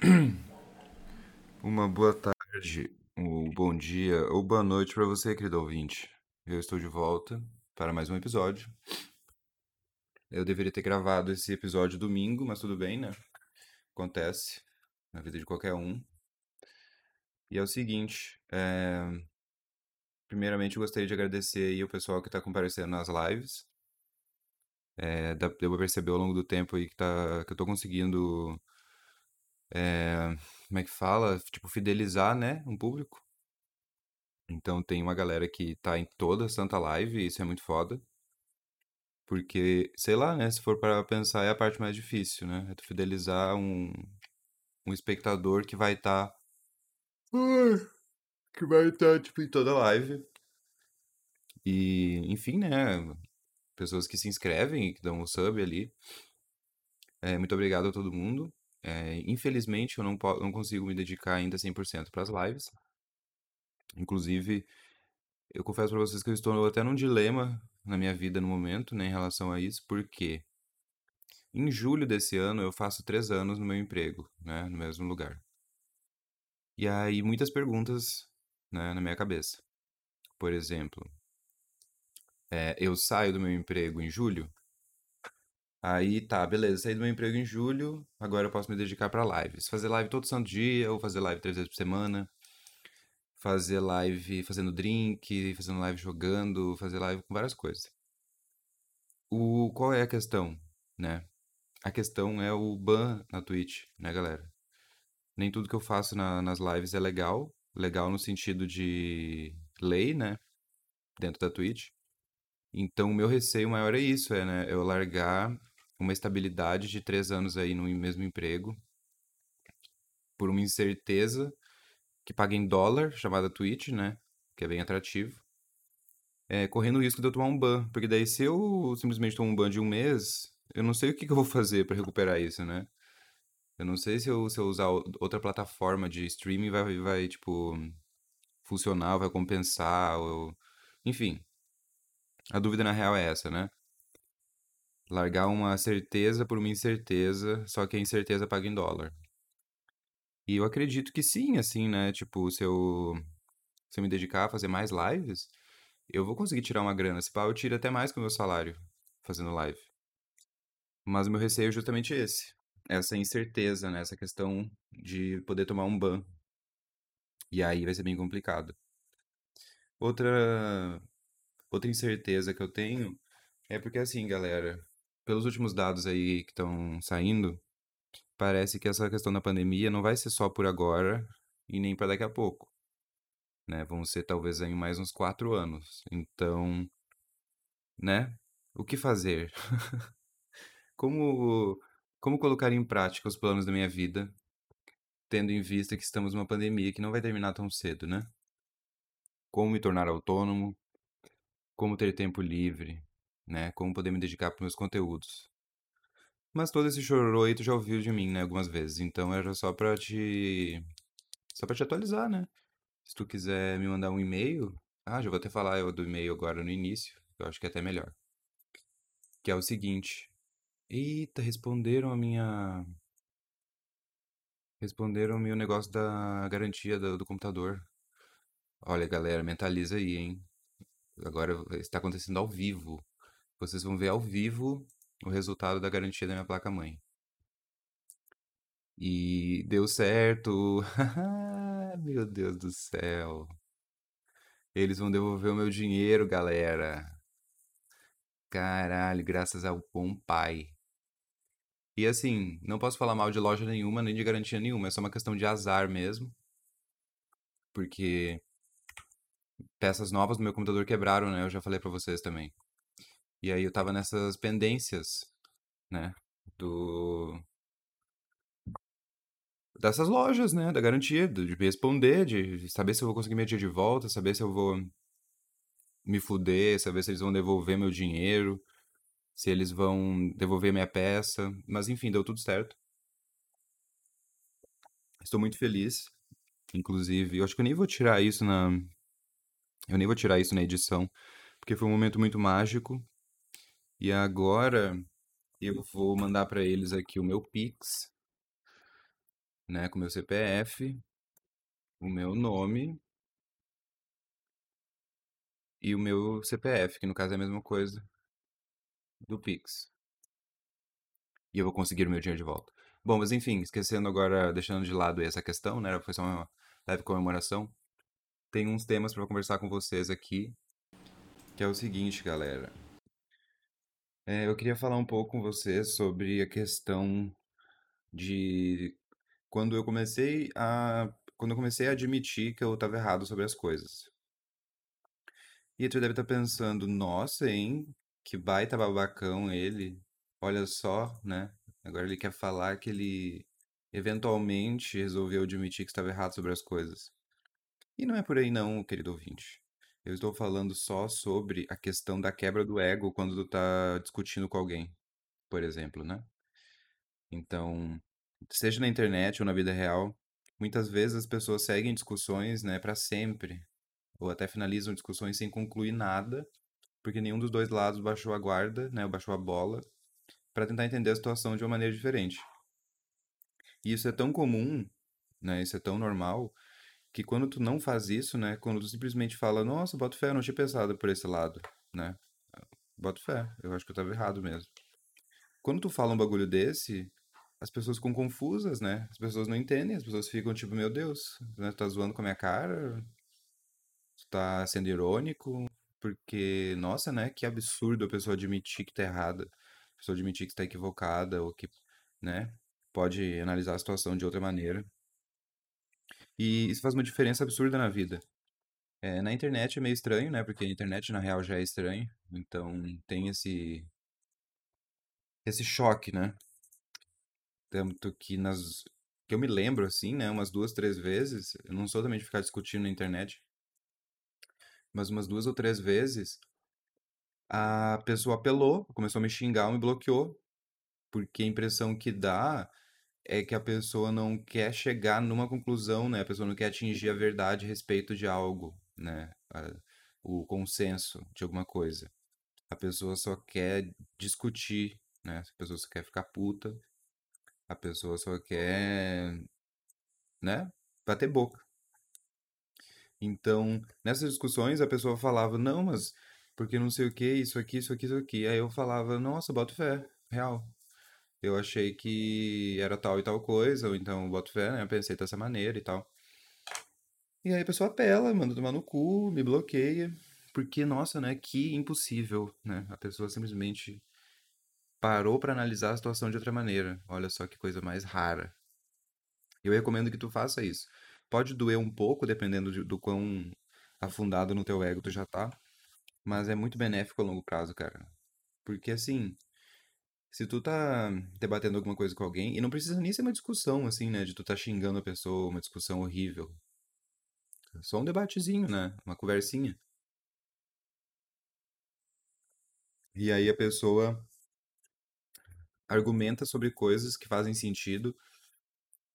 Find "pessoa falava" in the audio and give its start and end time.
454.86-455.58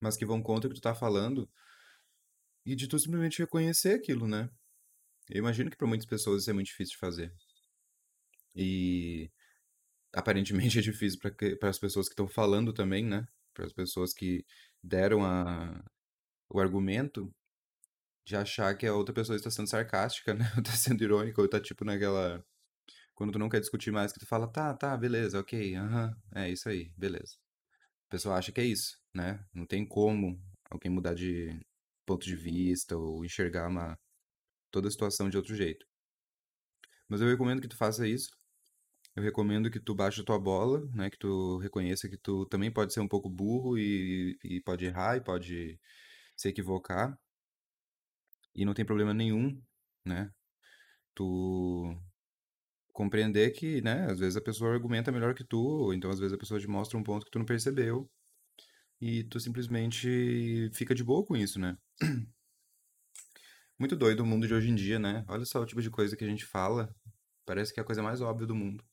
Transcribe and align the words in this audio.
mas 0.02 0.18
que 0.18 0.26
vão 0.26 0.44
contra 0.44 0.70
o 0.70 0.74
que 0.74 0.80
tu 0.80 0.84
tá 0.84 0.94
falando, 0.94 1.50
e 2.66 2.76
de 2.76 2.88
tu 2.88 3.00
simplesmente 3.00 3.40
reconhecer 3.40 3.94
aquilo, 3.94 4.28
né? 4.28 4.50
Eu 5.30 5.40
imagino 5.40 5.72
que 5.72 5.78
para 5.78 5.88
muitas 5.88 6.06
pessoas 6.06 6.42
isso 6.42 6.50
é 6.50 6.54
muito 6.54 6.68
difícil 6.68 6.94
de 6.94 7.00
fazer. 7.00 7.34
E 8.56 9.32
aparentemente 10.16 10.80
é 10.80 10.82
difícil 10.82 11.20
para 11.20 11.70
as 11.70 11.80
pessoas 11.80 12.08
que 12.08 12.14
estão 12.14 12.28
falando 12.28 12.74
também, 12.74 13.06
né? 13.06 13.28
Para 13.54 13.66
as 13.66 13.74
pessoas 13.74 14.14
que 14.14 14.46
deram 14.84 15.24
a, 15.24 15.84
o 16.50 16.60
argumento 16.60 17.32
de 18.26 18.36
achar 18.36 18.76
que 18.76 18.88
a 18.88 18.96
outra 18.96 19.14
pessoa 19.14 19.36
está 19.36 19.52
sendo 19.52 19.70
sarcástica, 19.70 20.34
né? 20.36 20.52
Ou 20.56 20.62
está 20.62 20.72
sendo 20.74 21.04
irônica, 21.04 21.42
ou 21.42 21.48
tá 21.48 21.60
tipo 21.60 21.86
naquela. 21.86 22.44
Quando 23.16 23.34
tu 23.34 23.40
não 23.40 23.50
quer 23.50 23.62
discutir 23.62 23.92
mais, 23.92 24.12
que 24.12 24.20
tu 24.20 24.28
fala, 24.28 24.48
tá, 24.48 24.74
tá, 24.74 24.98
beleza, 24.98 25.40
ok, 25.40 25.76
aham, 25.76 26.16
é 26.36 26.50
isso 26.50 26.70
aí, 26.70 26.92
beleza. 26.98 27.38
A 28.08 28.12
pessoa 28.12 28.36
acha 28.38 28.52
que 28.52 28.62
é 28.62 28.66
isso, 28.66 28.98
né? 29.14 29.44
Não 29.54 29.66
tem 29.66 29.86
como 29.88 30.42
alguém 30.70 30.92
mudar 30.92 31.16
de 31.16 31.60
ponto 32.06 32.26
de 32.26 32.36
vista 32.36 32.98
ou 32.98 33.26
enxergar 33.26 33.70
uma, 33.70 33.98
toda 34.72 34.88
a 34.88 34.92
situação 34.92 35.30
de 35.30 35.38
outro 35.38 35.56
jeito. 35.56 35.86
Mas 37.08 37.22
eu 37.22 37.28
recomendo 37.28 37.62
que 37.62 37.68
tu 37.68 37.78
faça 37.78 38.08
isso. 38.08 38.30
Eu 39.16 39.24
recomendo 39.24 39.72
que 39.72 39.80
tu 39.80 39.96
baixe 39.96 40.22
a 40.22 40.26
tua 40.26 40.38
bola, 40.38 40.86
né? 40.94 41.10
Que 41.10 41.18
tu 41.18 41.58
reconheça 41.60 42.10
que 42.10 42.18
tu 42.18 42.46
também 42.48 42.72
pode 42.72 42.94
ser 42.94 43.00
um 43.00 43.08
pouco 43.08 43.30
burro 43.30 43.78
e, 43.78 44.38
e 44.44 44.62
pode 44.62 44.86
errar 44.86 45.16
e 45.18 45.22
pode 45.22 45.80
se 46.36 46.50
equivocar. 46.50 47.18
E 48.54 48.66
não 48.66 48.74
tem 48.74 48.86
problema 48.86 49.14
nenhum, 49.14 49.62
né? 50.06 50.32
Tu 51.16 51.96
compreender 52.94 53.52
que, 53.52 53.82
né? 53.82 54.06
Às 54.10 54.20
vezes 54.20 54.38
a 54.38 54.42
pessoa 54.42 54.74
argumenta 54.74 55.12
melhor 55.12 55.34
que 55.36 55.44
tu, 55.44 55.94
então 55.94 56.12
às 56.12 56.20
vezes 56.20 56.34
a 56.34 56.38
pessoa 56.38 56.60
te 56.60 56.68
mostra 56.68 56.98
um 56.98 57.04
ponto 57.04 57.26
que 57.26 57.32
tu 57.32 57.40
não 57.40 57.46
percebeu. 57.46 58.10
E 59.02 59.24
tu 59.26 59.40
simplesmente 59.40 60.70
fica 60.74 60.96
de 60.96 61.04
boa 61.04 61.26
com 61.26 61.36
isso, 61.36 61.60
né? 61.60 61.78
Muito 63.80 63.96
doido 63.96 64.22
o 64.22 64.26
mundo 64.26 64.48
de 64.48 64.54
hoje 64.54 64.70
em 64.70 64.76
dia, 64.76 64.98
né? 65.00 65.26
Olha 65.28 65.46
só 65.46 65.62
o 65.62 65.66
tipo 65.66 65.82
de 65.82 65.90
coisa 65.90 66.16
que 66.16 66.24
a 66.24 66.28
gente 66.28 66.46
fala. 66.46 66.94
Parece 67.46 67.74
que 67.74 67.80
é 67.80 67.84
a 67.84 67.86
coisa 67.86 68.02
mais 68.02 68.22
óbvia 68.22 68.48
do 68.48 68.56
mundo. 68.56 68.84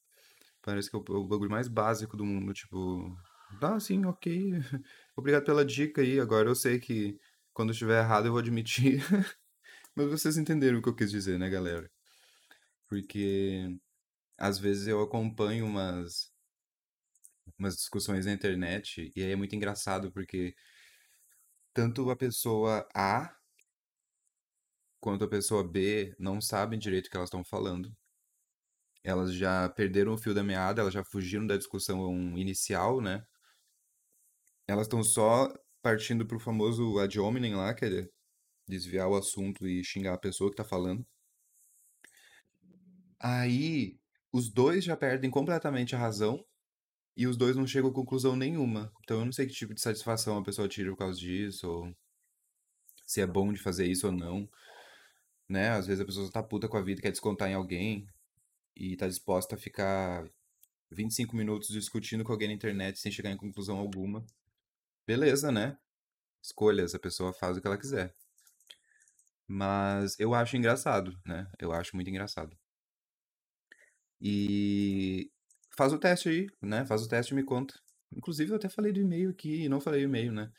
Parece 0.63 0.89
que 0.89 0.97
é 0.97 0.99
o, 0.99 1.25
bagulho 1.25 1.51
mais 1.51 1.69
básico 1.69 2.17
do 2.17 2.25
mundo, 2.25 2.53
tipo, 2.55 3.17
ah, 3.61 3.79
sim, 3.81 4.05
ok. 4.07 4.53
Obrigado 5.17 5.45
pela 5.45 5.65
dica 5.65 6.01
aí. 6.03 6.21
Agora 6.21 6.49
eu 6.49 6.55
sei 6.55 6.79
que 6.81 7.19
quando 7.53 7.73
estiver 7.73 8.01
errado 8.03 8.27
eu 8.27 8.33
vou 8.33 8.41
admitir. 8.41 9.03
Mas 9.95 10.09
vocês 10.09 10.37
entenderam 10.39 10.79
o 10.79 10.83
que 10.83 10.89
eu 10.89 10.95
quis 10.95 11.11
dizer, 11.11 11.39
né, 11.39 11.51
galera? 11.51 11.91
Porque 12.89 13.79
às 14.39 14.59
vezes 14.59 14.87
eu 14.89 15.01
acompanho 15.03 15.67
umas, 15.67 16.33
umas 17.59 17.77
discussões 17.77 18.27
na 18.27 18.33
internet 18.33 19.13
e 19.17 19.23
aí 19.23 19.33
é 19.33 19.37
muito 19.37 19.55
engraçado 19.55 20.11
porque 20.13 20.55
tanto 21.75 22.11
a 22.11 22.17
pessoa 22.17 22.87
A 22.95 23.35
quanto 25.01 25.25
a 25.25 25.29
pessoa 25.29 25.65
B 25.67 26.15
não 26.19 26.41
sabem 26.41 26.79
direito 26.79 27.07
o 27.07 27.11
que 27.11 27.17
elas 27.17 27.29
estão 27.29 27.45
falando. 27.45 27.95
Elas 29.05 29.35
já 29.35 29.69
perderam 29.69 30.15
o 30.15 30.19
fio 30.19 30.35
da 30.35 30.43
meada, 30.43 30.81
elas 30.81 30.95
já 30.95 31.05
fugiram 31.05 31.47
da 31.47 31.57
discussão 31.57 32.37
inicial, 32.39 33.01
né? 33.01 33.25
Elas 34.67 34.87
estão 34.87 35.05
só 35.05 35.49
partindo 35.81 36.27
pro 36.27 36.41
famoso 36.41 36.99
ad 36.99 37.19
hominem 37.21 37.55
lá, 37.55 37.73
que 37.75 37.85
é 37.85 38.09
desviar 38.69 39.09
o 39.09 39.17
assunto 39.17 39.67
e 39.69 39.85
xingar 39.85 40.15
a 40.15 40.19
pessoa 40.19 40.51
que 40.51 40.57
tá 40.57 40.65
falando. 40.65 41.07
Aí, 43.21 43.99
os 44.33 44.51
dois 44.51 44.85
já 44.85 44.97
perdem 44.97 45.31
completamente 45.31 45.95
a 45.95 45.99
razão 45.99 46.45
e 47.17 47.27
os 47.27 47.37
dois 47.37 47.57
não 47.57 47.67
chegam 47.67 47.91
a 47.91 47.95
conclusão 47.95 48.37
nenhuma. 48.37 48.93
Então 49.03 49.21
eu 49.21 49.25
não 49.27 49.33
sei 49.33 49.47
que 49.47 49.53
tipo 49.55 49.75
de 49.75 49.81
satisfação 49.83 50.39
a 50.39 50.45
pessoa 50.45 50.69
tira 50.69 50.91
por 50.91 50.99
causa 50.99 51.19
disso, 51.19 51.69
ou 51.71 51.95
se 53.07 53.21
é 53.21 53.27
bom 53.27 53.53
de 53.53 53.61
fazer 53.61 53.87
isso 53.87 54.07
ou 54.07 54.13
não, 54.13 54.49
né? 55.49 55.71
Às 55.71 55.87
vezes 55.87 56.01
a 56.01 56.05
pessoa 56.05 56.31
tá 56.31 56.43
puta 56.43 56.69
com 56.69 56.77
a 56.77 56.83
vida, 56.83 57.03
quer 57.03 57.11
descontar 57.11 57.49
em 57.51 57.55
alguém 57.55 58.07
e 58.77 58.97
tá 58.97 59.07
disposta 59.07 59.55
a 59.55 59.59
ficar 59.59 60.29
25 60.91 61.37
minutos 61.37 61.69
discutindo 61.69 62.25
com 62.25 62.33
alguém 62.33 62.49
na 62.49 62.55
internet 62.55 62.99
sem 62.99 63.13
chegar 63.13 63.31
em 63.31 63.37
conclusão 63.37 63.79
alguma. 63.79 64.25
Beleza, 65.07 65.51
né? 65.53 65.79
Escolhas, 66.43 66.95
a 66.95 66.99
pessoa 66.99 67.33
faz 67.33 67.57
o 67.57 67.61
que 67.61 67.67
ela 67.67 67.79
quiser. 67.79 68.15
Mas 69.47 70.19
eu 70.19 70.35
acho 70.35 70.57
engraçado, 70.57 71.19
né? 71.27 71.51
Eu 71.59 71.73
acho 71.73 71.95
muito 71.97 72.09
engraçado. 72.09 72.57
E 74.21 75.31
faz 75.77 75.93
o 75.93 75.99
teste 75.99 76.29
aí, 76.29 76.47
né? 76.61 76.85
Faz 76.87 77.03
o 77.03 77.09
teste 77.09 77.33
e 77.33 77.37
me 77.37 77.43
conta. 77.43 77.75
Inclusive, 78.15 78.53
eu 78.53 78.57
até 78.57 78.69
falei 78.69 78.93
do 78.93 79.01
e-mail 79.01 79.31
aqui 79.31 79.69
não 79.69 79.81
falei 79.81 80.03
o 80.03 80.05
e-mail, 80.05 80.33
né? 80.33 80.51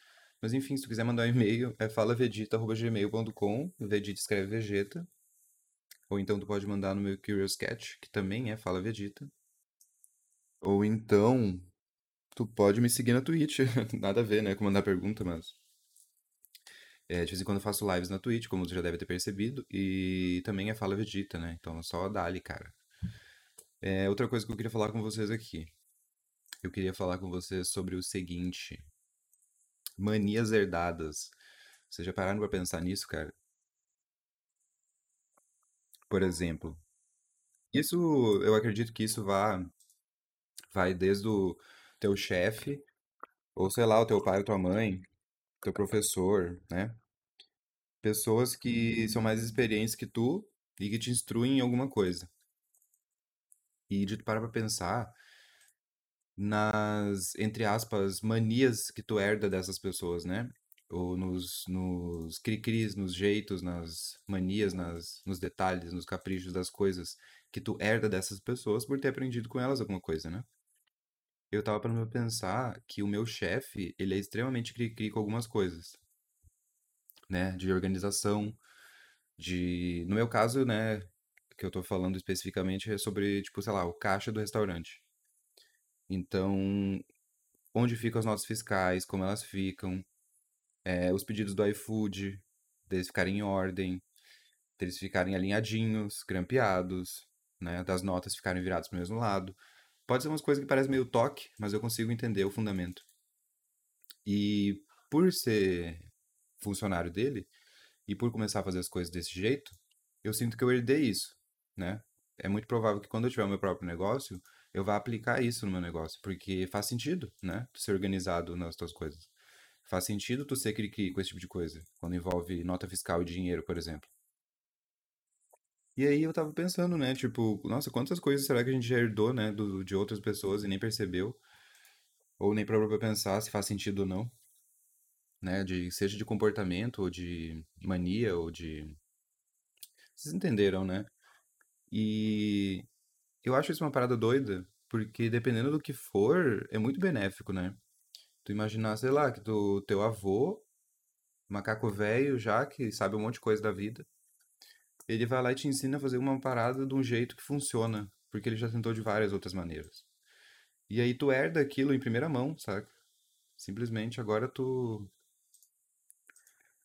Mas 0.41 0.53
enfim, 0.53 0.75
se 0.75 0.84
tu 0.84 0.89
quiser 0.89 1.05
mandar 1.05 1.24
um 1.24 1.29
e-mail, 1.29 1.75
é 1.79 1.88
falavedita.gmail.com. 1.88 3.72
Vegeta 3.79 4.20
escreve 4.20 4.48
Vegeta. 4.48 5.08
Ou 6.13 6.20
então 6.20 6.39
tu 6.39 6.46
pode 6.46 6.67
mandar 6.67 6.93
no 6.93 7.01
meu 7.01 7.17
Curious 7.17 7.55
Cat, 7.55 7.98
que 8.00 8.08
também 8.08 8.51
é 8.51 8.55
Fala 8.55 8.79
Vegeta. 8.79 9.27
Ou 10.62 10.86
então, 10.86 11.60
tu 12.36 12.46
pode 12.46 12.79
me 12.79 12.88
seguir 12.88 13.13
na 13.13 13.22
Twitch. 13.22 13.62
Nada 14.00 14.22
a 14.22 14.24
ver, 14.24 14.43
né, 14.43 14.53
com 14.53 14.63
mandar 14.63 14.84
pergunta, 14.84 15.24
mas... 15.24 15.55
É, 17.10 17.25
de 17.25 17.32
vez 17.32 17.41
em 17.41 17.43
quando 17.43 17.58
eu 17.58 17.63
faço 17.63 17.91
lives 17.91 18.10
na 18.10 18.20
Twitch, 18.20 18.48
como 18.48 18.67
tu 18.67 18.75
já 18.75 18.82
deve 18.82 19.00
ter 19.00 19.08
percebido. 19.08 19.65
E 19.72 20.43
também 20.46 20.70
é 20.70 20.75
Fala 20.75 20.96
Vegeta, 20.96 21.39
né? 21.39 21.58
Então 21.60 21.79
é 21.79 21.82
só 21.82 22.08
dá 22.08 22.25
ali, 22.25 22.39
cara. 22.39 22.72
É, 23.82 24.08
outra 24.08 24.27
coisa 24.27 24.46
que 24.46 24.51
eu 24.51 24.55
queria 24.55 24.70
falar 24.70 24.91
com 24.91 25.01
vocês 25.01 25.32
aqui. 25.32 25.65
Eu 26.62 26.70
queria 26.70 26.93
falar 26.93 27.17
com 27.17 27.29
vocês 27.32 27.70
sobre 27.70 27.96
o 27.96 28.03
seguinte. 28.03 28.86
Manias 29.98 30.51
herdadas. 30.51 31.32
Vocês 31.89 32.05
já 32.05 32.13
pararam 32.13 32.39
pra 32.39 32.50
pensar 32.50 32.82
nisso, 32.82 33.08
cara? 33.08 33.34
Por 36.10 36.24
exemplo, 36.24 36.77
isso, 37.74 37.98
eu 38.43 38.55
acredito 38.55 38.93
que 38.93 39.03
isso 39.03 39.24
vá, 39.24 39.63
vai 40.74 40.93
desde 40.93 41.27
o 41.27 41.57
teu 42.00 42.15
chefe, 42.17 42.83
ou 43.55 43.72
sei 43.72 43.86
lá, 43.86 44.01
o 44.01 44.05
teu 44.05 44.24
pai 44.24 44.39
ou 44.39 44.45
tua 44.45 44.57
mãe, 44.57 45.01
teu 45.62 45.74
professor, 45.74 46.62
né? 46.72 46.95
Pessoas 48.03 48.55
que 48.55 49.10
são 49.10 49.19
mais 49.19 49.41
experientes 49.41 49.95
que 49.95 50.05
tu 50.05 50.48
e 50.79 50.91
que 50.91 51.00
te 51.00 51.10
instruem 51.10 51.57
em 51.57 51.62
alguma 51.62 51.89
coisa. 51.89 52.29
E 53.89 54.05
de 54.05 54.17
tu 54.17 54.24
parar 54.25 54.41
pra 54.41 54.50
pensar 54.50 55.13
nas, 56.38 57.36
entre 57.36 57.65
aspas, 57.65 58.22
manias 58.22 58.89
que 58.91 59.03
tu 59.03 59.19
herda 59.19 59.50
dessas 59.50 59.79
pessoas, 59.79 60.25
né? 60.25 60.50
Ou 60.93 61.17
nos, 61.17 61.65
nos 61.67 62.38
cri-cris, 62.38 62.95
nos 62.95 63.15
jeitos, 63.15 63.63
nas 63.63 64.19
manias, 64.27 64.73
nas, 64.73 65.23
nos 65.25 65.39
detalhes, 65.39 65.91
nos 65.91 66.05
caprichos 66.05 66.53
das 66.53 66.69
coisas 66.69 67.17
que 67.51 67.59
tu 67.59 67.75
herda 67.79 68.07
dessas 68.07 68.39
pessoas 68.39 68.85
por 68.85 69.00
ter 69.00 69.07
aprendido 69.07 69.50
com 69.50 69.59
elas 69.59 69.81
alguma 69.81 70.00
coisa, 70.00 70.29
né? 70.29 70.43
Eu 71.51 71.63
tava 71.63 71.79
para 71.79 72.05
pensar 72.05 72.79
que 72.88 73.01
o 73.01 73.07
meu 73.07 73.25
chefe, 73.25 73.95
ele 73.97 74.13
é 74.13 74.19
extremamente 74.19 74.73
cri-cri 74.73 75.09
com 75.09 75.19
algumas 75.19 75.47
coisas, 75.47 75.97
né? 77.29 77.55
De 77.57 77.71
organização, 77.71 78.55
de... 79.38 80.05
No 80.07 80.15
meu 80.15 80.27
caso, 80.27 80.63
né, 80.63 81.01
que 81.57 81.65
eu 81.65 81.71
tô 81.71 81.81
falando 81.81 82.17
especificamente 82.17 82.91
é 82.91 82.97
sobre, 83.00 83.41
tipo, 83.41 83.62
sei 83.62 83.73
lá, 83.73 83.83
o 83.85 83.93
caixa 83.93 84.31
do 84.31 84.39
restaurante. 84.39 85.01
Então, 86.09 87.03
onde 87.73 87.95
ficam 87.95 88.19
as 88.19 88.25
notas 88.25 88.45
fiscais, 88.45 89.05
como 89.05 89.23
elas 89.23 89.43
ficam, 89.43 90.03
é, 90.85 91.13
os 91.13 91.23
pedidos 91.23 91.55
do 91.55 91.65
iFood, 91.67 92.39
deles 92.87 93.07
ficarem 93.07 93.39
em 93.39 93.43
ordem, 93.43 94.01
deles 94.79 94.97
ficarem 94.97 95.35
alinhadinhos, 95.35 96.23
grampeados, 96.27 97.27
né, 97.59 97.83
das 97.83 98.01
notas 98.01 98.35
ficarem 98.35 98.61
viradas 98.61 98.87
para 98.89 98.97
o 98.97 98.99
mesmo 98.99 99.17
lado. 99.17 99.55
Pode 100.05 100.23
ser 100.23 100.29
umas 100.29 100.41
coisas 100.41 100.61
que 100.61 100.67
parecem 100.67 100.91
meio 100.91 101.05
toque, 101.05 101.49
mas 101.59 101.73
eu 101.73 101.79
consigo 101.79 102.11
entender 102.11 102.45
o 102.45 102.51
fundamento. 102.51 103.03
E 104.25 104.81
por 105.09 105.31
ser 105.31 105.99
funcionário 106.61 107.11
dele, 107.11 107.47
e 108.07 108.15
por 108.15 108.31
começar 108.31 108.59
a 108.61 108.63
fazer 108.63 108.79
as 108.79 108.89
coisas 108.89 109.11
desse 109.11 109.33
jeito, 109.33 109.71
eu 110.23 110.33
sinto 110.33 110.57
que 110.57 110.63
eu 110.63 110.71
herdei 110.71 111.03
isso, 111.09 111.35
né? 111.75 112.01
É 112.37 112.49
muito 112.49 112.67
provável 112.67 113.01
que 113.01 113.07
quando 113.07 113.25
eu 113.25 113.31
tiver 113.31 113.43
o 113.43 113.49
meu 113.49 113.59
próprio 113.59 113.87
negócio, 113.87 114.41
eu 114.73 114.83
vá 114.83 114.95
aplicar 114.95 115.41
isso 115.43 115.65
no 115.65 115.71
meu 115.71 115.81
negócio, 115.81 116.19
porque 116.21 116.67
faz 116.67 116.87
sentido, 116.87 117.31
né? 117.41 117.67
Ser 117.75 117.93
organizado 117.93 118.55
nas 118.55 118.75
tuas 118.75 118.91
coisas. 118.91 119.32
Faz 119.85 120.05
sentido 120.05 120.45
tu 120.45 120.55
ser 120.55 120.73
cri-cri 120.73 121.11
com 121.11 121.21
esse 121.21 121.29
tipo 121.29 121.39
de 121.39 121.47
coisa, 121.47 121.85
quando 121.99 122.15
envolve 122.15 122.63
nota 122.63 122.87
fiscal 122.87 123.21
e 123.21 123.25
dinheiro, 123.25 123.63
por 123.63 123.77
exemplo. 123.77 124.09
E 125.95 126.07
aí 126.07 126.23
eu 126.23 126.33
tava 126.33 126.51
pensando, 126.51 126.97
né, 126.97 127.13
tipo, 127.13 127.61
nossa, 127.65 127.91
quantas 127.91 128.19
coisas 128.19 128.47
será 128.47 128.63
que 128.63 128.69
a 128.69 128.73
gente 128.73 128.87
já 128.87 128.97
herdou, 128.97 129.31
né, 129.33 129.51
do, 129.51 129.83
de 129.83 129.95
outras 129.95 130.19
pessoas 130.19 130.63
e 130.63 130.67
nem 130.67 130.79
percebeu? 130.79 131.37
Ou 132.39 132.53
nem 132.53 132.65
parou 132.65 132.87
pra 132.87 132.97
pensar 132.99 133.39
se 133.41 133.51
faz 133.51 133.65
sentido 133.65 133.99
ou 133.99 134.05
não, 134.05 134.31
né, 135.41 135.63
de, 135.63 135.91
seja 135.91 136.17
de 136.17 136.25
comportamento, 136.25 137.03
ou 137.03 137.09
de 137.09 137.63
mania, 137.83 138.35
ou 138.35 138.49
de... 138.49 138.89
Vocês 140.15 140.33
entenderam, 140.33 140.85
né? 140.85 141.05
E 141.91 142.83
eu 143.43 143.55
acho 143.55 143.71
isso 143.71 143.83
uma 143.83 143.91
parada 143.91 144.17
doida, 144.17 144.67
porque 144.89 145.29
dependendo 145.29 145.71
do 145.71 145.79
que 145.79 145.93
for, 145.93 146.67
é 146.71 146.79
muito 146.79 146.99
benéfico, 146.99 147.53
né? 147.53 147.75
Tu 148.43 148.51
imaginar, 148.51 148.97
sei 148.97 149.09
lá, 149.09 149.31
que 149.31 149.41
tu, 149.41 149.81
teu 149.88 150.01
avô, 150.01 150.62
macaco 151.47 151.89
velho 151.89 152.38
já, 152.38 152.65
que 152.65 152.91
sabe 152.91 153.15
um 153.15 153.19
monte 153.19 153.35
de 153.35 153.39
coisa 153.39 153.62
da 153.62 153.71
vida, 153.71 154.05
ele 155.07 155.25
vai 155.25 155.41
lá 155.41 155.51
e 155.51 155.55
te 155.55 155.67
ensina 155.67 155.97
a 155.97 156.00
fazer 156.00 156.17
uma 156.17 156.39
parada 156.39 156.85
de 156.85 156.93
um 156.93 157.03
jeito 157.03 157.35
que 157.35 157.43
funciona, 157.43 158.12
porque 158.31 158.50
ele 158.50 158.55
já 158.57 158.69
tentou 158.69 158.93
de 158.93 159.01
várias 159.01 159.33
outras 159.33 159.53
maneiras. 159.53 160.03
E 160.89 161.01
aí 161.01 161.13
tu 161.13 161.31
herda 161.31 161.62
aquilo 161.62 161.93
em 161.93 162.00
primeira 162.00 162.29
mão, 162.29 162.57
saca? 162.57 162.89
Simplesmente 163.57 164.19
agora 164.19 164.47
tu 164.47 165.09